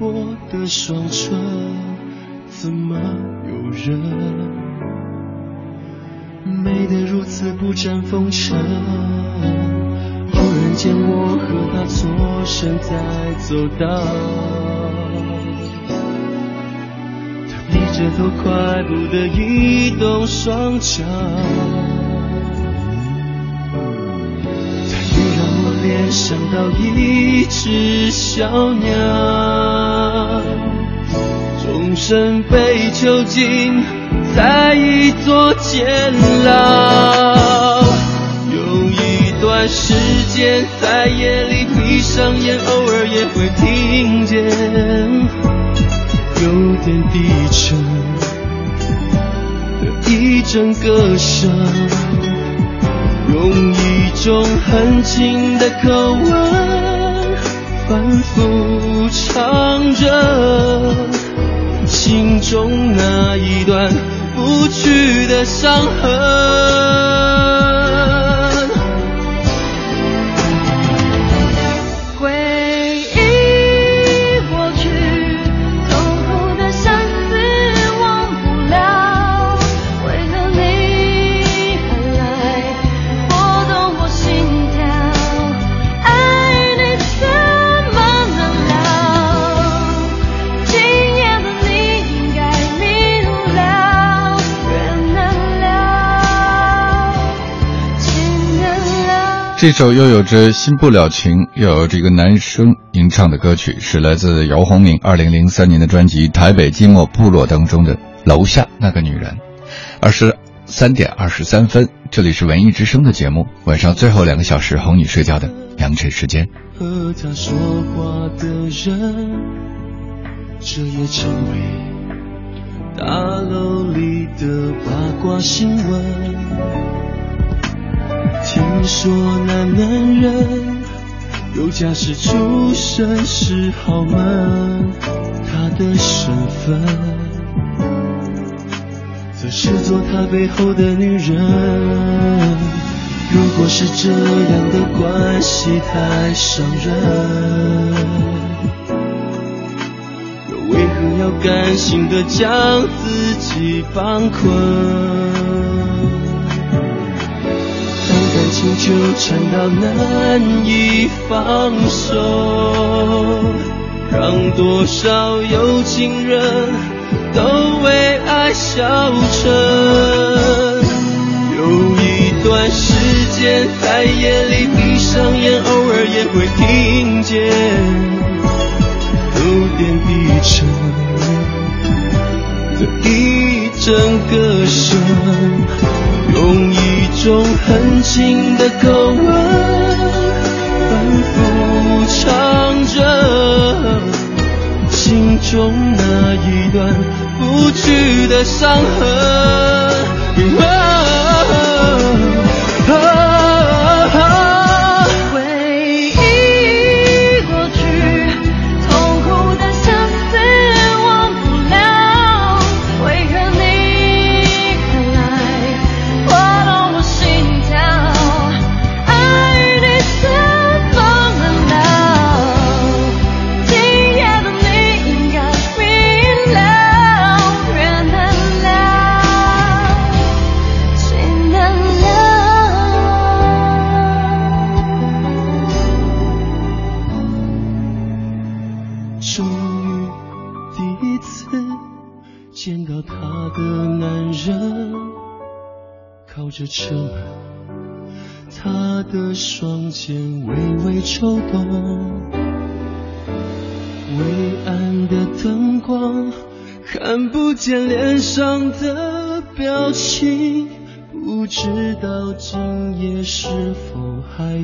[0.00, 1.32] 我的双唇，
[2.48, 2.98] 怎么
[3.46, 3.98] 有人
[6.44, 8.58] 美得如此不沾风尘？
[10.32, 12.10] 忽然间，我和他错
[12.44, 12.92] 身在
[13.38, 13.86] 走道，
[17.48, 21.04] 他低着头快步的移动双脚。
[25.84, 30.40] 联想到一只小鸟，
[31.62, 33.84] 终身被囚禁
[34.34, 35.84] 在一座监
[36.46, 37.82] 牢，
[38.50, 38.56] 有
[38.88, 39.92] 一段时
[40.34, 41.66] 间在夜里。
[41.76, 44.42] 闭上眼，偶尔也会听见
[46.40, 46.48] 有
[46.82, 47.76] 点低沉
[49.82, 51.50] 的一阵歌声，
[53.28, 53.74] 容易
[54.24, 57.36] 种很轻的口吻
[57.86, 60.94] 反复唱着
[61.84, 63.92] 心中那一段
[64.34, 67.13] 不去的伤痕。
[99.64, 109.30] 这首又有着新不了情，又有这个男生吟唱的歌曲，是来自姚宏明二零零三年的专辑《台北寂寞部落》当中的《楼下那个女人》。
[110.02, 110.36] 二十
[110.66, 115.48] 三点二十三分，这里是文艺之声的节目，晚上最后两个小时哄你睡觉的
[115.78, 116.46] 良辰时间。
[116.78, 117.56] 和他说
[117.96, 119.30] 话的人，
[120.60, 124.92] 这也成为大楼里的八
[125.22, 126.04] 卦新闻。
[128.54, 129.12] 听说
[129.48, 130.32] 那男人
[131.56, 134.92] 有家室出身是豪门，
[135.44, 136.80] 他的身份
[139.34, 141.36] 则是做他背后的女人。
[143.32, 146.94] 如果是这样的关系太伤人，
[150.48, 155.43] 又为何要甘心的将自己绑困？
[158.78, 162.12] 纠缠到难以放手，
[164.10, 166.40] 让多少有情人
[167.34, 167.42] 都
[167.82, 169.42] 为爱消沉。
[171.56, 171.60] 有
[171.96, 172.02] 一
[172.42, 172.92] 段时
[173.38, 177.32] 间在夜里闭上眼，偶尔也会听见。
[179.36, 179.40] 有
[179.76, 180.10] 点低
[180.42, 180.52] 沉
[182.78, 183.08] 的一
[183.78, 183.84] 阵
[184.28, 184.32] 歌
[184.66, 184.98] 声，
[186.34, 186.34] 用
[186.72, 186.74] 一
[187.24, 189.24] 种狠心的口吻，
[190.90, 190.92] 反
[191.32, 191.34] 复
[192.06, 192.98] 唱着
[194.90, 196.94] 心中那一段
[197.38, 199.02] 不去的伤痕。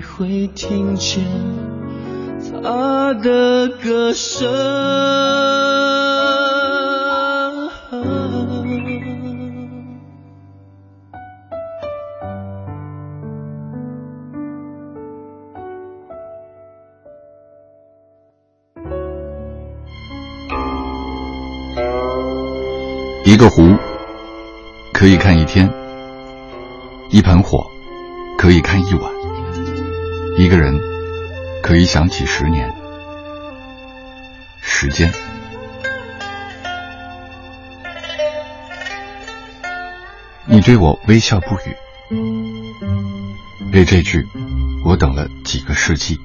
[0.01, 1.24] 否还会听见
[2.62, 4.48] 他的歌声。
[23.24, 23.62] 一个湖
[24.92, 25.70] 可以看一天，
[27.11, 27.64] 一盆火
[28.36, 29.20] 可以看一晚，
[30.37, 30.78] 一个人
[31.62, 32.72] 可以想几十年。
[34.62, 35.12] 时间，
[40.47, 41.76] 你对我微笑不语，
[43.72, 44.26] 为这句，
[44.85, 46.18] 我等了几个世纪。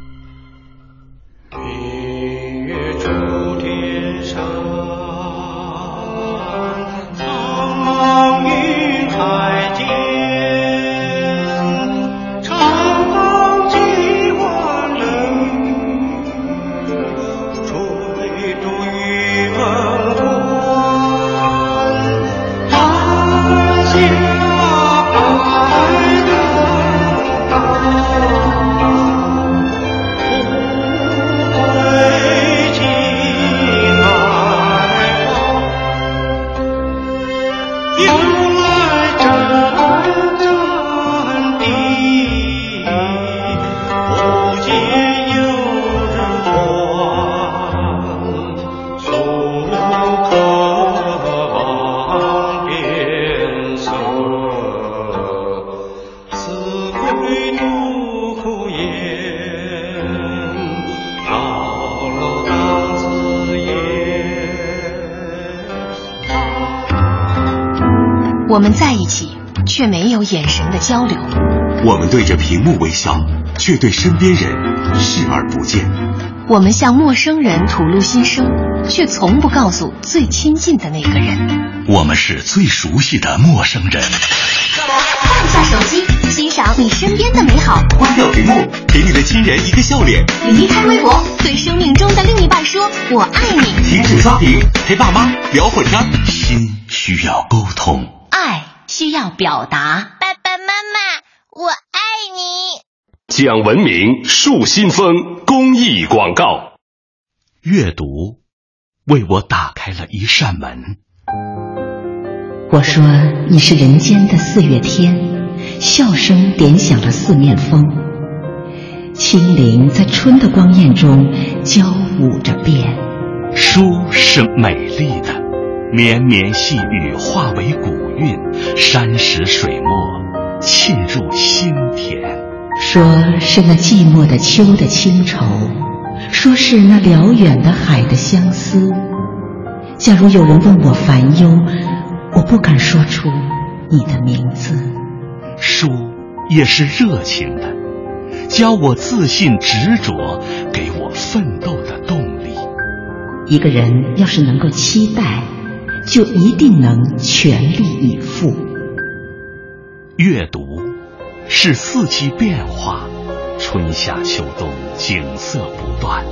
[68.66, 69.30] 们在一起，
[69.68, 71.16] 却没有眼神的交流。
[71.86, 73.16] 我们对着屏幕微笑，
[73.60, 74.52] 却对身边人
[75.00, 75.88] 视而不见。
[76.48, 78.44] 我们向陌生人吐露心声，
[78.90, 81.86] 却从不告诉最亲近的那个人。
[81.88, 84.02] 我们是最熟悉的陌生人。
[84.02, 87.84] 放下手机，欣赏你身边的美好。
[88.00, 90.26] 关掉屏幕，给你的亲人一个笑脸。
[90.50, 93.62] 离开微博，对生命中的另一半说“我爱你”。
[93.88, 96.02] 停止刷屏，陪爸妈聊会儿天。
[96.26, 100.18] 心需要沟通，爱需要表达。
[100.20, 102.00] 爸爸妈妈，我爱
[102.36, 102.82] 你。
[103.28, 106.74] 讲文明树新风公益广告。
[107.64, 108.42] 阅读
[109.06, 110.98] 为我打开了一扇门。
[112.74, 113.02] 我说
[113.50, 115.50] 你是人间的四月天，
[115.80, 117.86] 笑声点响了四面风，
[119.14, 121.32] 清灵在春的光艳中
[121.64, 121.86] 交
[122.20, 122.98] 舞着变。
[123.56, 125.42] 书是美丽的，
[125.96, 128.38] 绵绵细雨化为古韵，
[128.76, 132.22] 山石水墨沁入心田。
[132.82, 133.02] 说
[133.40, 135.46] 是那寂寞的秋的清愁，
[136.34, 138.92] 说是那辽远的海的相思。
[139.98, 141.58] 假如有人问我烦忧，
[142.34, 143.30] 我不敢说出
[143.90, 144.76] 你的名字。
[145.56, 145.88] 书
[146.50, 147.74] 也是热情的，
[148.50, 150.42] 教我自信执着，
[150.74, 152.50] 给我奋斗的动力。
[153.48, 155.44] 一个人要是能够期待，
[156.06, 158.56] 就一定能全力以赴。
[160.18, 160.82] 阅读
[161.48, 163.08] 是四季变化，
[163.60, 166.24] 春夏秋冬景色不断。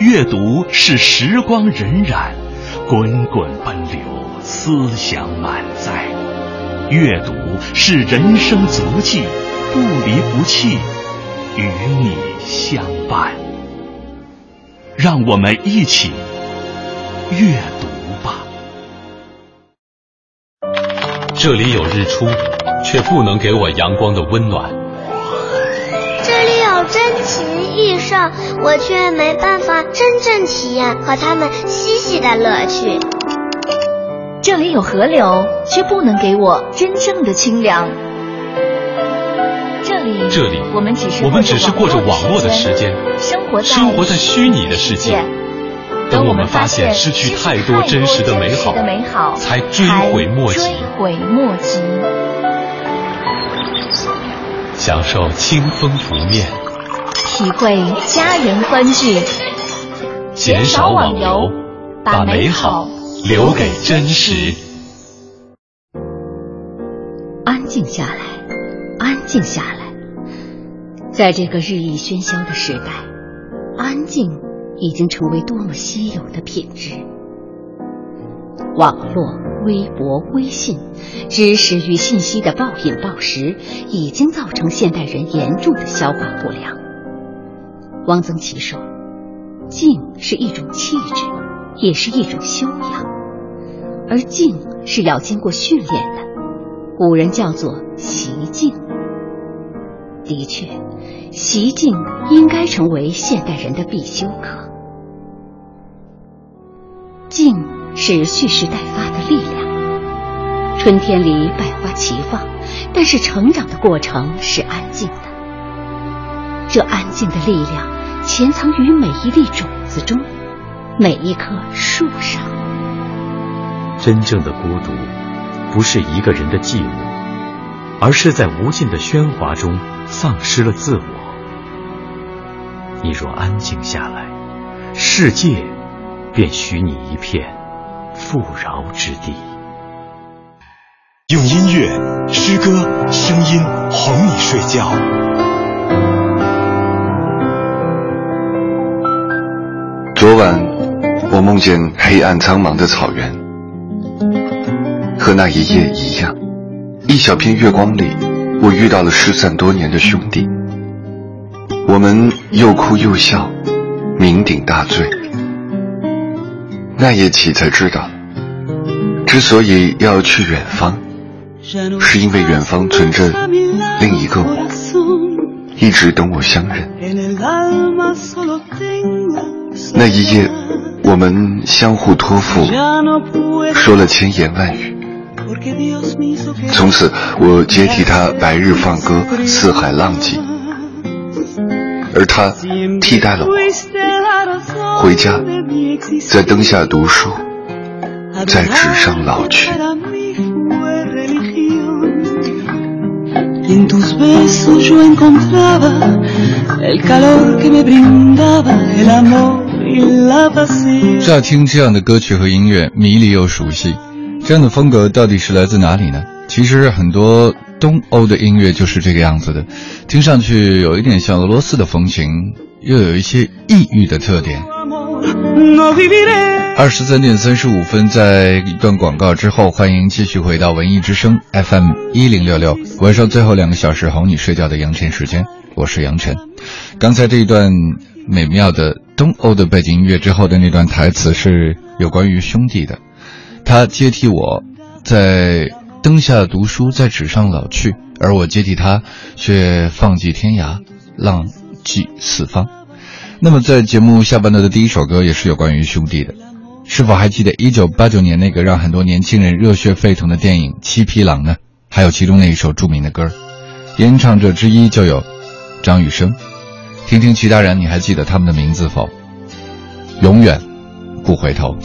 [0.00, 2.32] 阅读是时光荏苒，
[2.88, 4.00] 滚滚奔流，
[4.40, 6.08] 思想满载。
[6.90, 7.32] 阅读
[7.74, 9.22] 是人生足迹，
[9.72, 10.76] 不离不弃，
[11.56, 11.62] 与
[12.00, 13.32] 你相伴。
[14.96, 16.10] 让我们一起
[17.30, 17.86] 阅读
[21.36, 22.26] 这里有日出，
[22.84, 24.70] 却不能给我阳光的温暖。
[26.22, 27.42] 这里有珍奇
[27.76, 28.16] 异兽，
[28.62, 32.98] 我却没办法真正体验和它们嬉戏的乐趣。
[34.42, 37.88] 这里有河流，却不能给我真正的清凉。
[39.82, 45.18] 这里，这里，我们只是我们只是过着网络的时间，生活在生活在虚拟的世界。
[46.14, 50.60] 等我们发现失去太多真实的美好，才追悔莫及。
[50.60, 51.80] 追悔莫及。
[54.74, 56.46] 享受清风拂面，
[57.14, 57.76] 体会
[58.06, 59.18] 家人欢聚，
[60.34, 61.50] 减少网游，
[62.04, 62.86] 把美好
[63.24, 64.54] 留给真实。
[67.44, 68.20] 安静下来，
[69.00, 69.74] 安静下来。
[71.10, 72.92] 在这个日益喧嚣的时代，
[73.76, 74.40] 安静
[74.78, 76.92] 已经成为多么稀有的品质。
[78.76, 79.24] 网络、
[79.64, 80.78] 微博、微信，
[81.28, 83.56] 知识与信息的暴饮暴食，
[83.88, 86.76] 已经造成现代人严重的消化不良。
[88.06, 88.80] 汪曾祺说
[89.70, 91.24] ：“静是一种气质，
[91.76, 93.06] 也是一种修养，
[94.08, 96.24] 而静是要经过训练的。
[96.98, 98.83] 古人叫做习静。
[100.24, 100.66] 的确，
[101.30, 101.94] 习静
[102.30, 104.70] 应该成为现代人的必修课。
[107.28, 107.54] 静。”
[107.96, 110.78] 是蓄势待发的力量。
[110.78, 112.40] 春天里百花齐放，
[112.92, 115.14] 但是成长的过程是安静的。
[116.66, 120.20] 这安静的力量潜藏于每一粒种子中，
[120.98, 122.42] 每一棵树上。
[124.00, 124.90] 真正的孤独，
[125.72, 126.88] 不是一个人的寂寞，
[128.00, 129.78] 而是在无尽的喧哗中
[130.14, 131.02] 丧失了自我。
[133.02, 134.26] 你若安静下来，
[134.94, 135.64] 世界
[136.32, 137.52] 便许你一片。
[138.14, 139.34] 富饶之地，
[141.30, 141.88] 用音乐、
[142.28, 142.64] 诗歌、
[143.10, 143.60] 声音
[143.90, 144.88] 哄你睡觉。
[150.14, 150.64] 昨晚，
[151.32, 153.32] 我梦见黑暗苍茫的草原，
[155.18, 156.36] 和那一夜一样。
[157.08, 158.16] 一小片月光里，
[158.64, 160.48] 我遇到了失散多年的兄弟，
[161.86, 163.50] 我们又哭又笑，
[164.18, 165.06] 酩酊大醉。
[166.96, 168.08] 那夜起才知道，
[169.26, 170.96] 之所以要去远方，
[172.00, 173.30] 是因为远方存着
[174.00, 174.56] 另一个我，
[175.76, 176.90] 一直等我相认。
[179.92, 180.50] 那一夜，
[181.02, 182.64] 我们相互托付，
[183.74, 184.93] 说了千言万语。
[186.74, 190.40] 从此，我接替他白日放歌，四海浪迹，
[192.14, 192.52] 而他
[193.00, 195.40] 替代了我，回家。
[196.28, 197.30] 在灯下读书，
[198.46, 199.70] 在纸上老去。
[211.24, 213.94] 乍听这样的歌曲和音乐，迷离又熟悉。
[214.44, 216.22] 这样的风格到底是来自哪里呢？
[216.48, 219.66] 其实很多东欧的音乐就是这个样子的，
[220.06, 222.28] 听上去有一点像俄罗斯的风情，
[222.80, 224.62] 又有一些异域的特点。
[226.76, 235.44] 二十三点三十五分，在一段广告之后，欢迎继续回到文艺之声 FM 一零六六，晚上最后两个小时哄你睡觉的杨晨时间，
[235.76, 236.36] 我是杨晨。
[236.98, 237.70] 刚才这一段
[238.26, 242.98] 美妙的东欧的背景音乐之后的那段台词是有关于兄弟的，
[243.64, 244.62] 他接替我，
[245.04, 245.68] 在
[246.04, 249.02] 灯下读书，在纸上老去，而我接替他，
[249.36, 250.80] 却放弃天涯，
[251.16, 251.48] 浪
[251.82, 252.68] 迹四方。
[253.40, 256.34] 那么，在节目下半段的第一首歌也是有关于兄弟的，
[256.84, 261.56] 是否还记得一九八九年那个让很多年轻人热血沸腾的电影《七匹狼》呢？
[261.88, 263.32] 还有其中那一首著名的歌，
[263.96, 265.24] 演唱者之一就有
[265.82, 266.34] 张雨生。
[267.06, 269.08] 听听其他人，你还记得他们的名字否？
[270.20, 270.60] 永远
[271.24, 271.78] 不回头。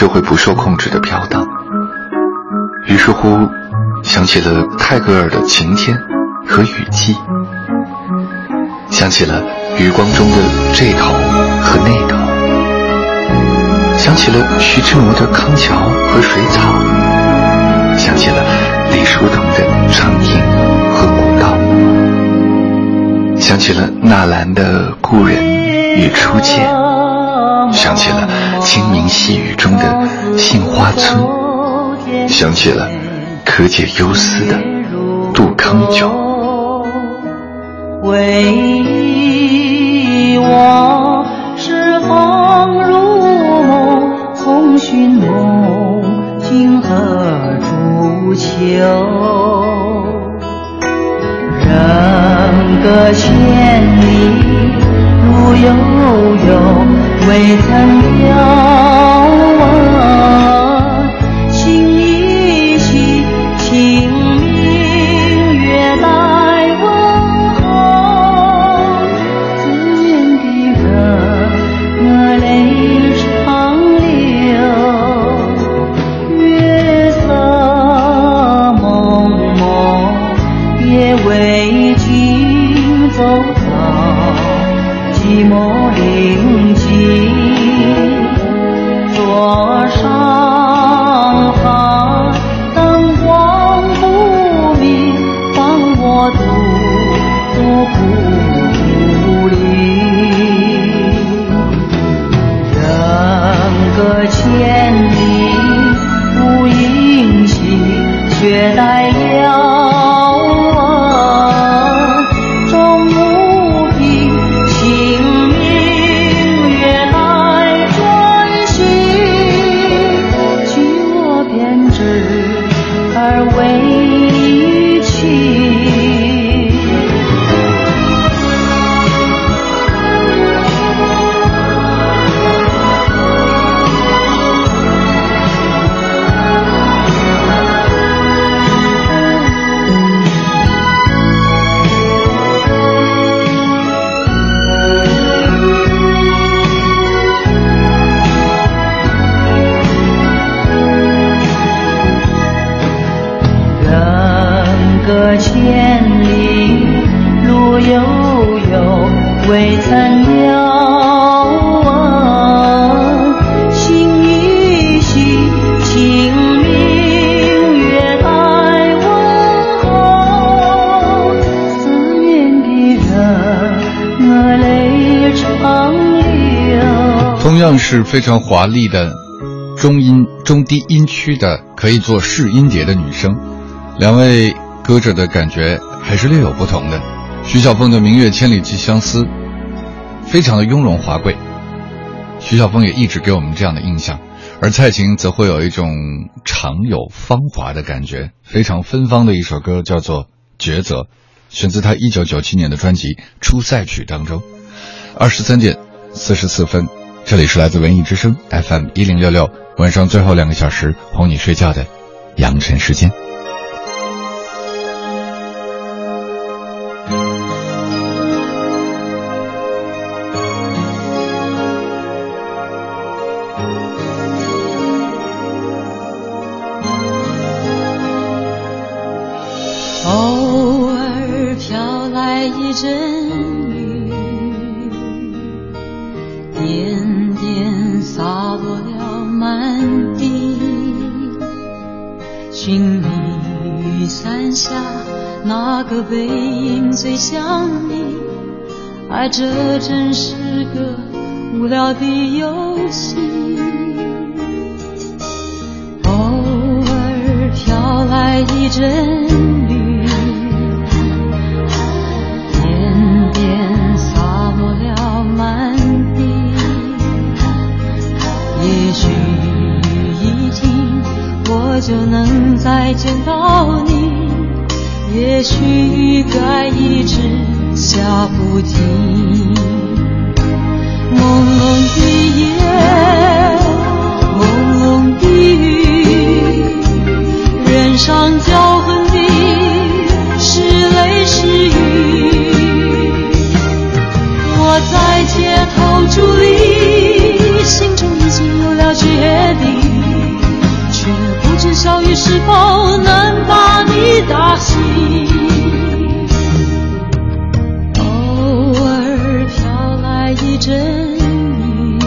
[0.00, 1.46] 就会不受控制的飘荡。
[2.86, 3.46] 于是乎，
[4.02, 5.94] 想起了泰戈尔的晴天
[6.48, 7.14] 和雨季，
[8.88, 9.44] 想起了
[9.78, 10.36] 余光中的
[10.72, 11.12] 这头
[11.60, 12.16] 和那头，
[13.98, 16.62] 想起了徐志摩的康桥和水草，
[17.98, 18.42] 想起了
[18.92, 20.40] 李叔同的长亭
[20.94, 21.54] 和古道，
[23.38, 25.44] 想起了纳兰的故人
[25.98, 26.79] 与初见，
[27.72, 28.28] 想起了
[28.60, 31.18] 清明细雨中的杏花村。
[32.28, 32.88] 想起了
[33.44, 34.58] 可解忧思的
[35.32, 36.10] 杜康酒，
[38.02, 38.42] 回
[39.22, 41.24] 忆往
[41.56, 42.98] 事放如
[43.66, 46.02] 梦，空寻梦
[46.40, 48.48] 今何处求？
[51.60, 51.68] 人
[52.82, 53.30] 隔千
[54.00, 54.02] 里
[55.26, 55.68] 路悠
[56.48, 56.50] 悠，
[57.26, 58.36] 未曾遥
[59.94, 60.59] 望。
[178.04, 179.12] 非常华丽的
[179.76, 183.36] 中音中低音区的，可以做试音碟的女声。
[183.98, 187.00] 两位歌者的感觉还是略有不同的。
[187.44, 189.22] 徐小凤的《明月千里寄相思》，
[190.24, 191.36] 非常的雍容华贵。
[192.38, 194.20] 徐小凤也一直给我们这样的印象，
[194.60, 195.90] 而蔡琴则会有一种
[196.44, 200.24] 常有芳华的感觉，非常芬芳的一首歌，叫做
[200.58, 201.02] 《抉择》，
[201.48, 203.08] 选自她一九九七年的专辑
[203.40, 204.42] 《出塞曲》当中。
[205.18, 205.78] 二十三点
[206.12, 206.99] 四十四分。
[207.30, 211.86] 这里是来自文艺之声 FM 一零六六，晚上最后两个小时哄你睡觉的
[212.34, 213.12] 阳晨时间。
[249.32, 250.34] 这真是
[250.74, 250.96] 个
[251.54, 253.16] 无聊的游戏。
[256.04, 256.10] 偶
[256.84, 259.28] 尔飘来一阵
[259.68, 260.04] 雨，
[262.52, 264.20] 天边洒
[264.58, 265.76] 落了满
[266.16, 266.24] 地。
[268.64, 271.02] 也许雨一停，
[271.48, 274.10] 我就能再见到你。
[275.14, 277.20] 也许该一直
[277.90, 277.98] 下
[278.38, 278.78] 不停，
[281.12, 281.18] 朦
[281.58, 281.60] 胧
[281.96, 281.98] 的
[282.38, 282.40] 夜，
[284.38, 284.40] 朦
[284.78, 284.80] 胧
[285.18, 285.66] 的雨，
[287.66, 289.16] 脸上交横的
[290.38, 291.68] 是泪是雨。
[294.56, 294.60] 我
[294.92, 294.94] 在
[295.24, 295.36] 街
[295.74, 296.44] 头伫立，
[297.64, 299.04] 心中已经有了决
[299.60, 299.66] 定，
[300.92, 301.10] 却
[301.42, 305.39] 不知小雨是否能把你打醒。
[310.60, 310.76] 来一阵
[311.16, 311.98] 雨，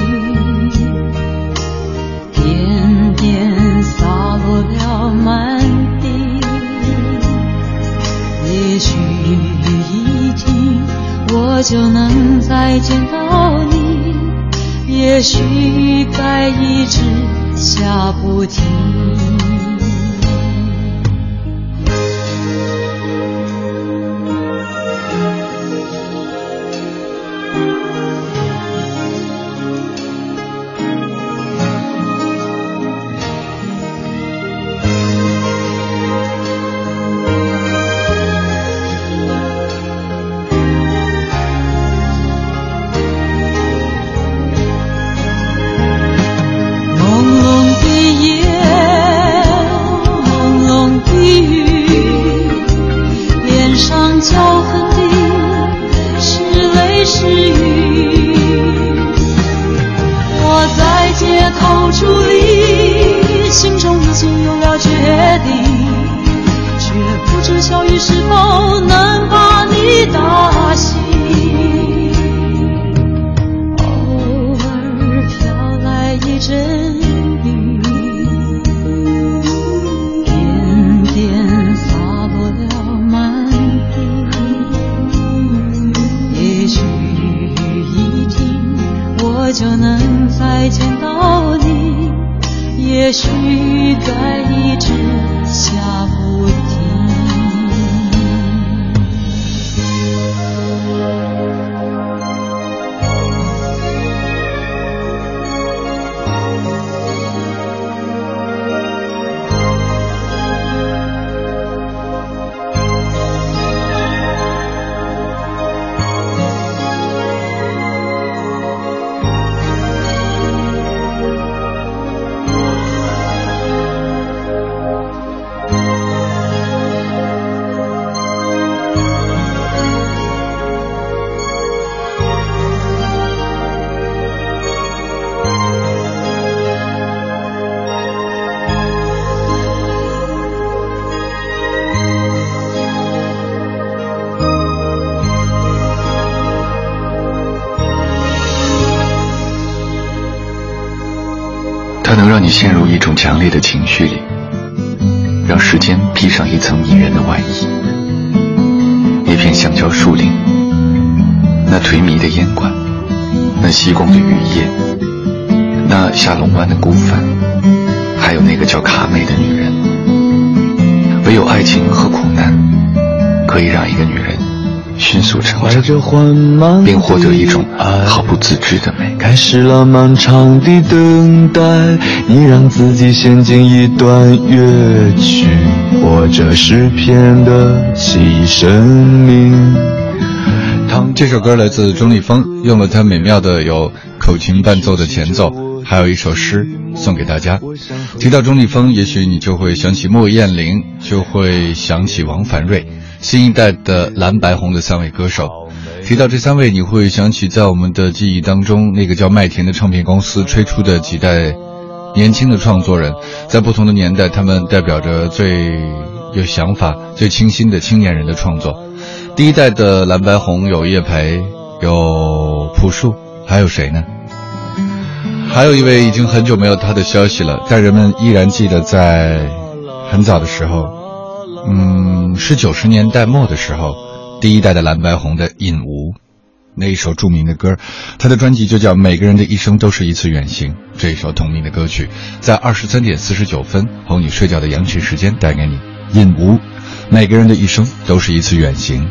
[2.33, 4.05] 点点洒
[4.37, 5.59] 落了满
[5.99, 6.07] 地。
[8.45, 9.31] 也许雨
[9.91, 10.81] 一停，
[11.33, 14.13] 我就能再见到你。
[14.87, 17.01] 也许该一直
[17.55, 18.92] 下不停。
[152.53, 154.21] 陷入一种强烈的情绪里，
[155.47, 157.67] 让时间披上一层迷人的外衣。
[159.25, 160.31] 那片橡胶树林，
[161.65, 162.71] 那颓靡的烟馆，
[163.61, 164.63] 那西贡的雨夜，
[165.87, 167.19] 那下龙湾的孤帆，
[168.19, 169.73] 还有那个叫卡美的女人。
[171.25, 172.57] 唯有爱情和苦难，
[173.47, 174.37] 可以让一个女人。
[174.95, 177.65] 迅速成长，并获得一种
[178.05, 179.15] 毫不自知的美。
[179.17, 181.61] 开始了漫长的等待，
[182.27, 185.45] 你让自己陷进一段乐曲，
[186.01, 188.85] 或者是偏的起生
[189.25, 189.53] 命。
[191.15, 195.51] 这首歌来自钟立风，用了他美妙的有口琴伴奏的前奏，
[195.83, 197.59] 还有一首诗送给大家。
[198.19, 202.87] 提到钟立风，也许你就会想起莫艳玲，就会想起王凡瑞。
[203.19, 205.49] 新一代的蓝白红的三位歌手，
[206.05, 211.53] 提到这三位，你会想起在我们的记忆当中，那个叫麦田的唱片公司吹出的几代
[212.15, 213.13] 年轻的创作人，
[213.47, 215.81] 在不同的年代，他们代表着最
[216.33, 218.83] 有想法、最清新的青年人的创作。
[219.35, 221.43] 第一代的蓝白红有叶培，
[221.81, 223.15] 有朴树，
[223.47, 224.03] 还有谁呢？
[225.49, 229.49] 还有一位已经很久没有他的消息了，但人们依然记得在
[230.09, 230.87] 很早的时候。
[231.67, 233.95] 嗯，是九十年代末的时候，
[234.41, 236.13] 第一代的蓝白红的尹吴，
[236.75, 237.77] 那一首著名的歌，
[238.17, 240.73] 他的专辑就叫《每个人的一生都是一次远行》。
[240.97, 242.09] 这一首同名的歌曲，
[242.39, 245.79] 在二十三点四十九分哄你睡觉的羊群时间带给你。
[246.13, 246.59] 印吾，
[247.09, 249.07] 每个人的一生都是一次远行。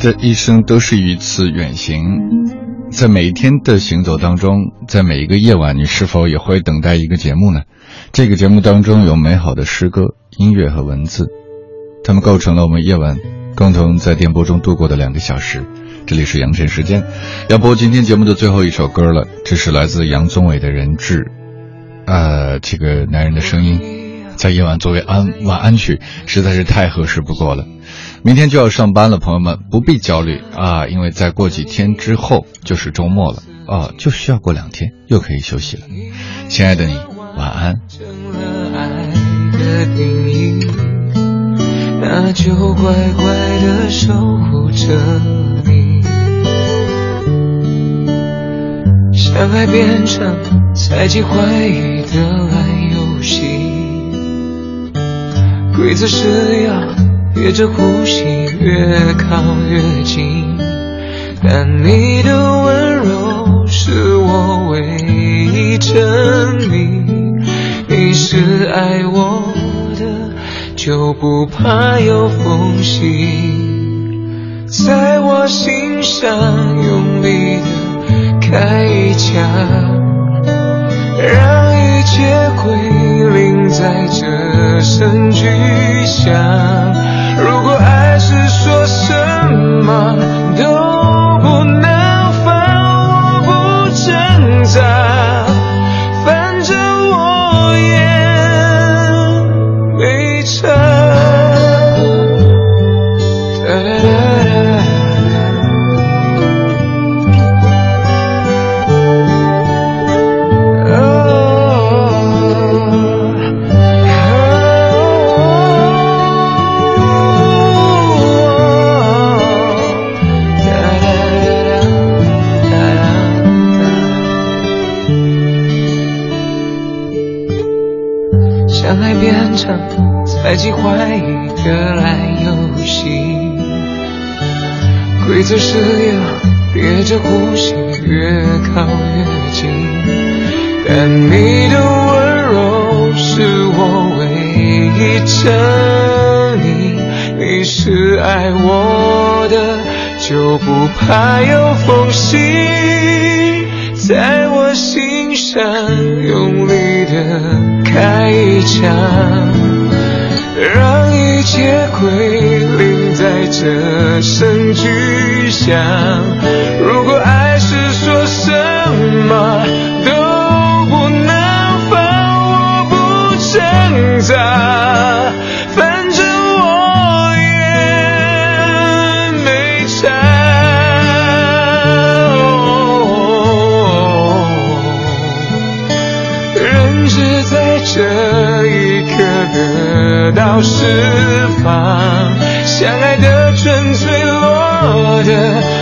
[0.00, 2.00] 的一生都是一次远行，
[2.90, 7.60] 在每一天的行走当中，在每一个夜晚，你是否也会等待一个节目呢？
[8.10, 11.28] 这个节目当中有美好的诗歌、音乐和文字，
[12.02, 13.18] 它们构成了我们夜晚
[13.54, 15.64] 共同在电波中度过的两个小时。
[16.06, 17.04] 这里是杨晨时间，
[17.50, 21.24] 要播今天节目的最后一首歌了，这是来自杨宗纬的《人质》。
[22.06, 27.66] 呃，这个男人的声音，在夜晚作为安晚安曲，实在是太合适不过了。
[28.22, 35.84] 明天就要上班了，朋友们不必焦虑啊，因为再过几天之后就是周末了啊，就需要过两天又可以休息了。
[36.48, 36.94] 亲爱的你，
[37.36, 37.80] 晚安。
[42.02, 44.94] 那就乖乖的守护着
[45.64, 46.02] 你。
[49.12, 51.36] 相爱变成猜忌怀
[51.66, 52.20] 疑的
[52.50, 53.40] 烂游戏，
[55.74, 58.24] 规则是要憋着呼吸
[58.60, 60.58] 越靠越近，
[61.42, 67.42] 但你的温柔是我唯一证明，
[67.88, 69.52] 你是爱我
[69.98, 70.04] 的，
[70.76, 73.06] 就不怕有缝隙，
[74.66, 76.36] 在我心上
[76.82, 77.62] 用力的。
[78.42, 79.40] 开一枪，
[81.16, 82.74] 让一切归
[83.32, 85.46] 零在这声巨
[86.04, 86.99] 响。
[87.42, 89.14] 如果爱是说什
[89.82, 90.14] 么
[90.58, 90.79] 都
[135.50, 135.74] 规则是
[136.12, 136.14] 要
[136.72, 137.74] 憋着呼吸
[138.06, 138.30] 越
[138.72, 139.68] 靠越近，
[140.86, 143.42] 但你的温柔是
[143.76, 143.80] 我。
[145.00, 146.98] 意证明
[147.38, 149.78] 你是爱我的，
[150.28, 150.66] 就不
[150.98, 152.36] 怕有缝隙
[153.94, 155.62] 在我心上
[156.22, 157.40] 用力的
[157.84, 158.94] 开一枪，
[160.74, 162.59] 让一切归
[163.50, 165.76] 这声巨响。
[166.80, 168.52] 如果爱是说什
[169.28, 169.64] 么
[170.06, 170.12] 都
[170.86, 171.28] 不能
[171.90, 171.98] 放，
[172.46, 172.94] 我不
[173.52, 173.58] 挣
[174.20, 174.32] 扎，
[175.74, 176.24] 反正
[176.60, 177.42] 我也
[179.44, 179.48] 没
[180.00, 180.08] 差。
[186.54, 187.98] 人只在这
[188.66, 189.10] 一刻
[189.52, 189.58] 得
[190.32, 190.86] 到释
[191.64, 191.68] 放，
[192.64, 195.79] 相爱的全脆弱的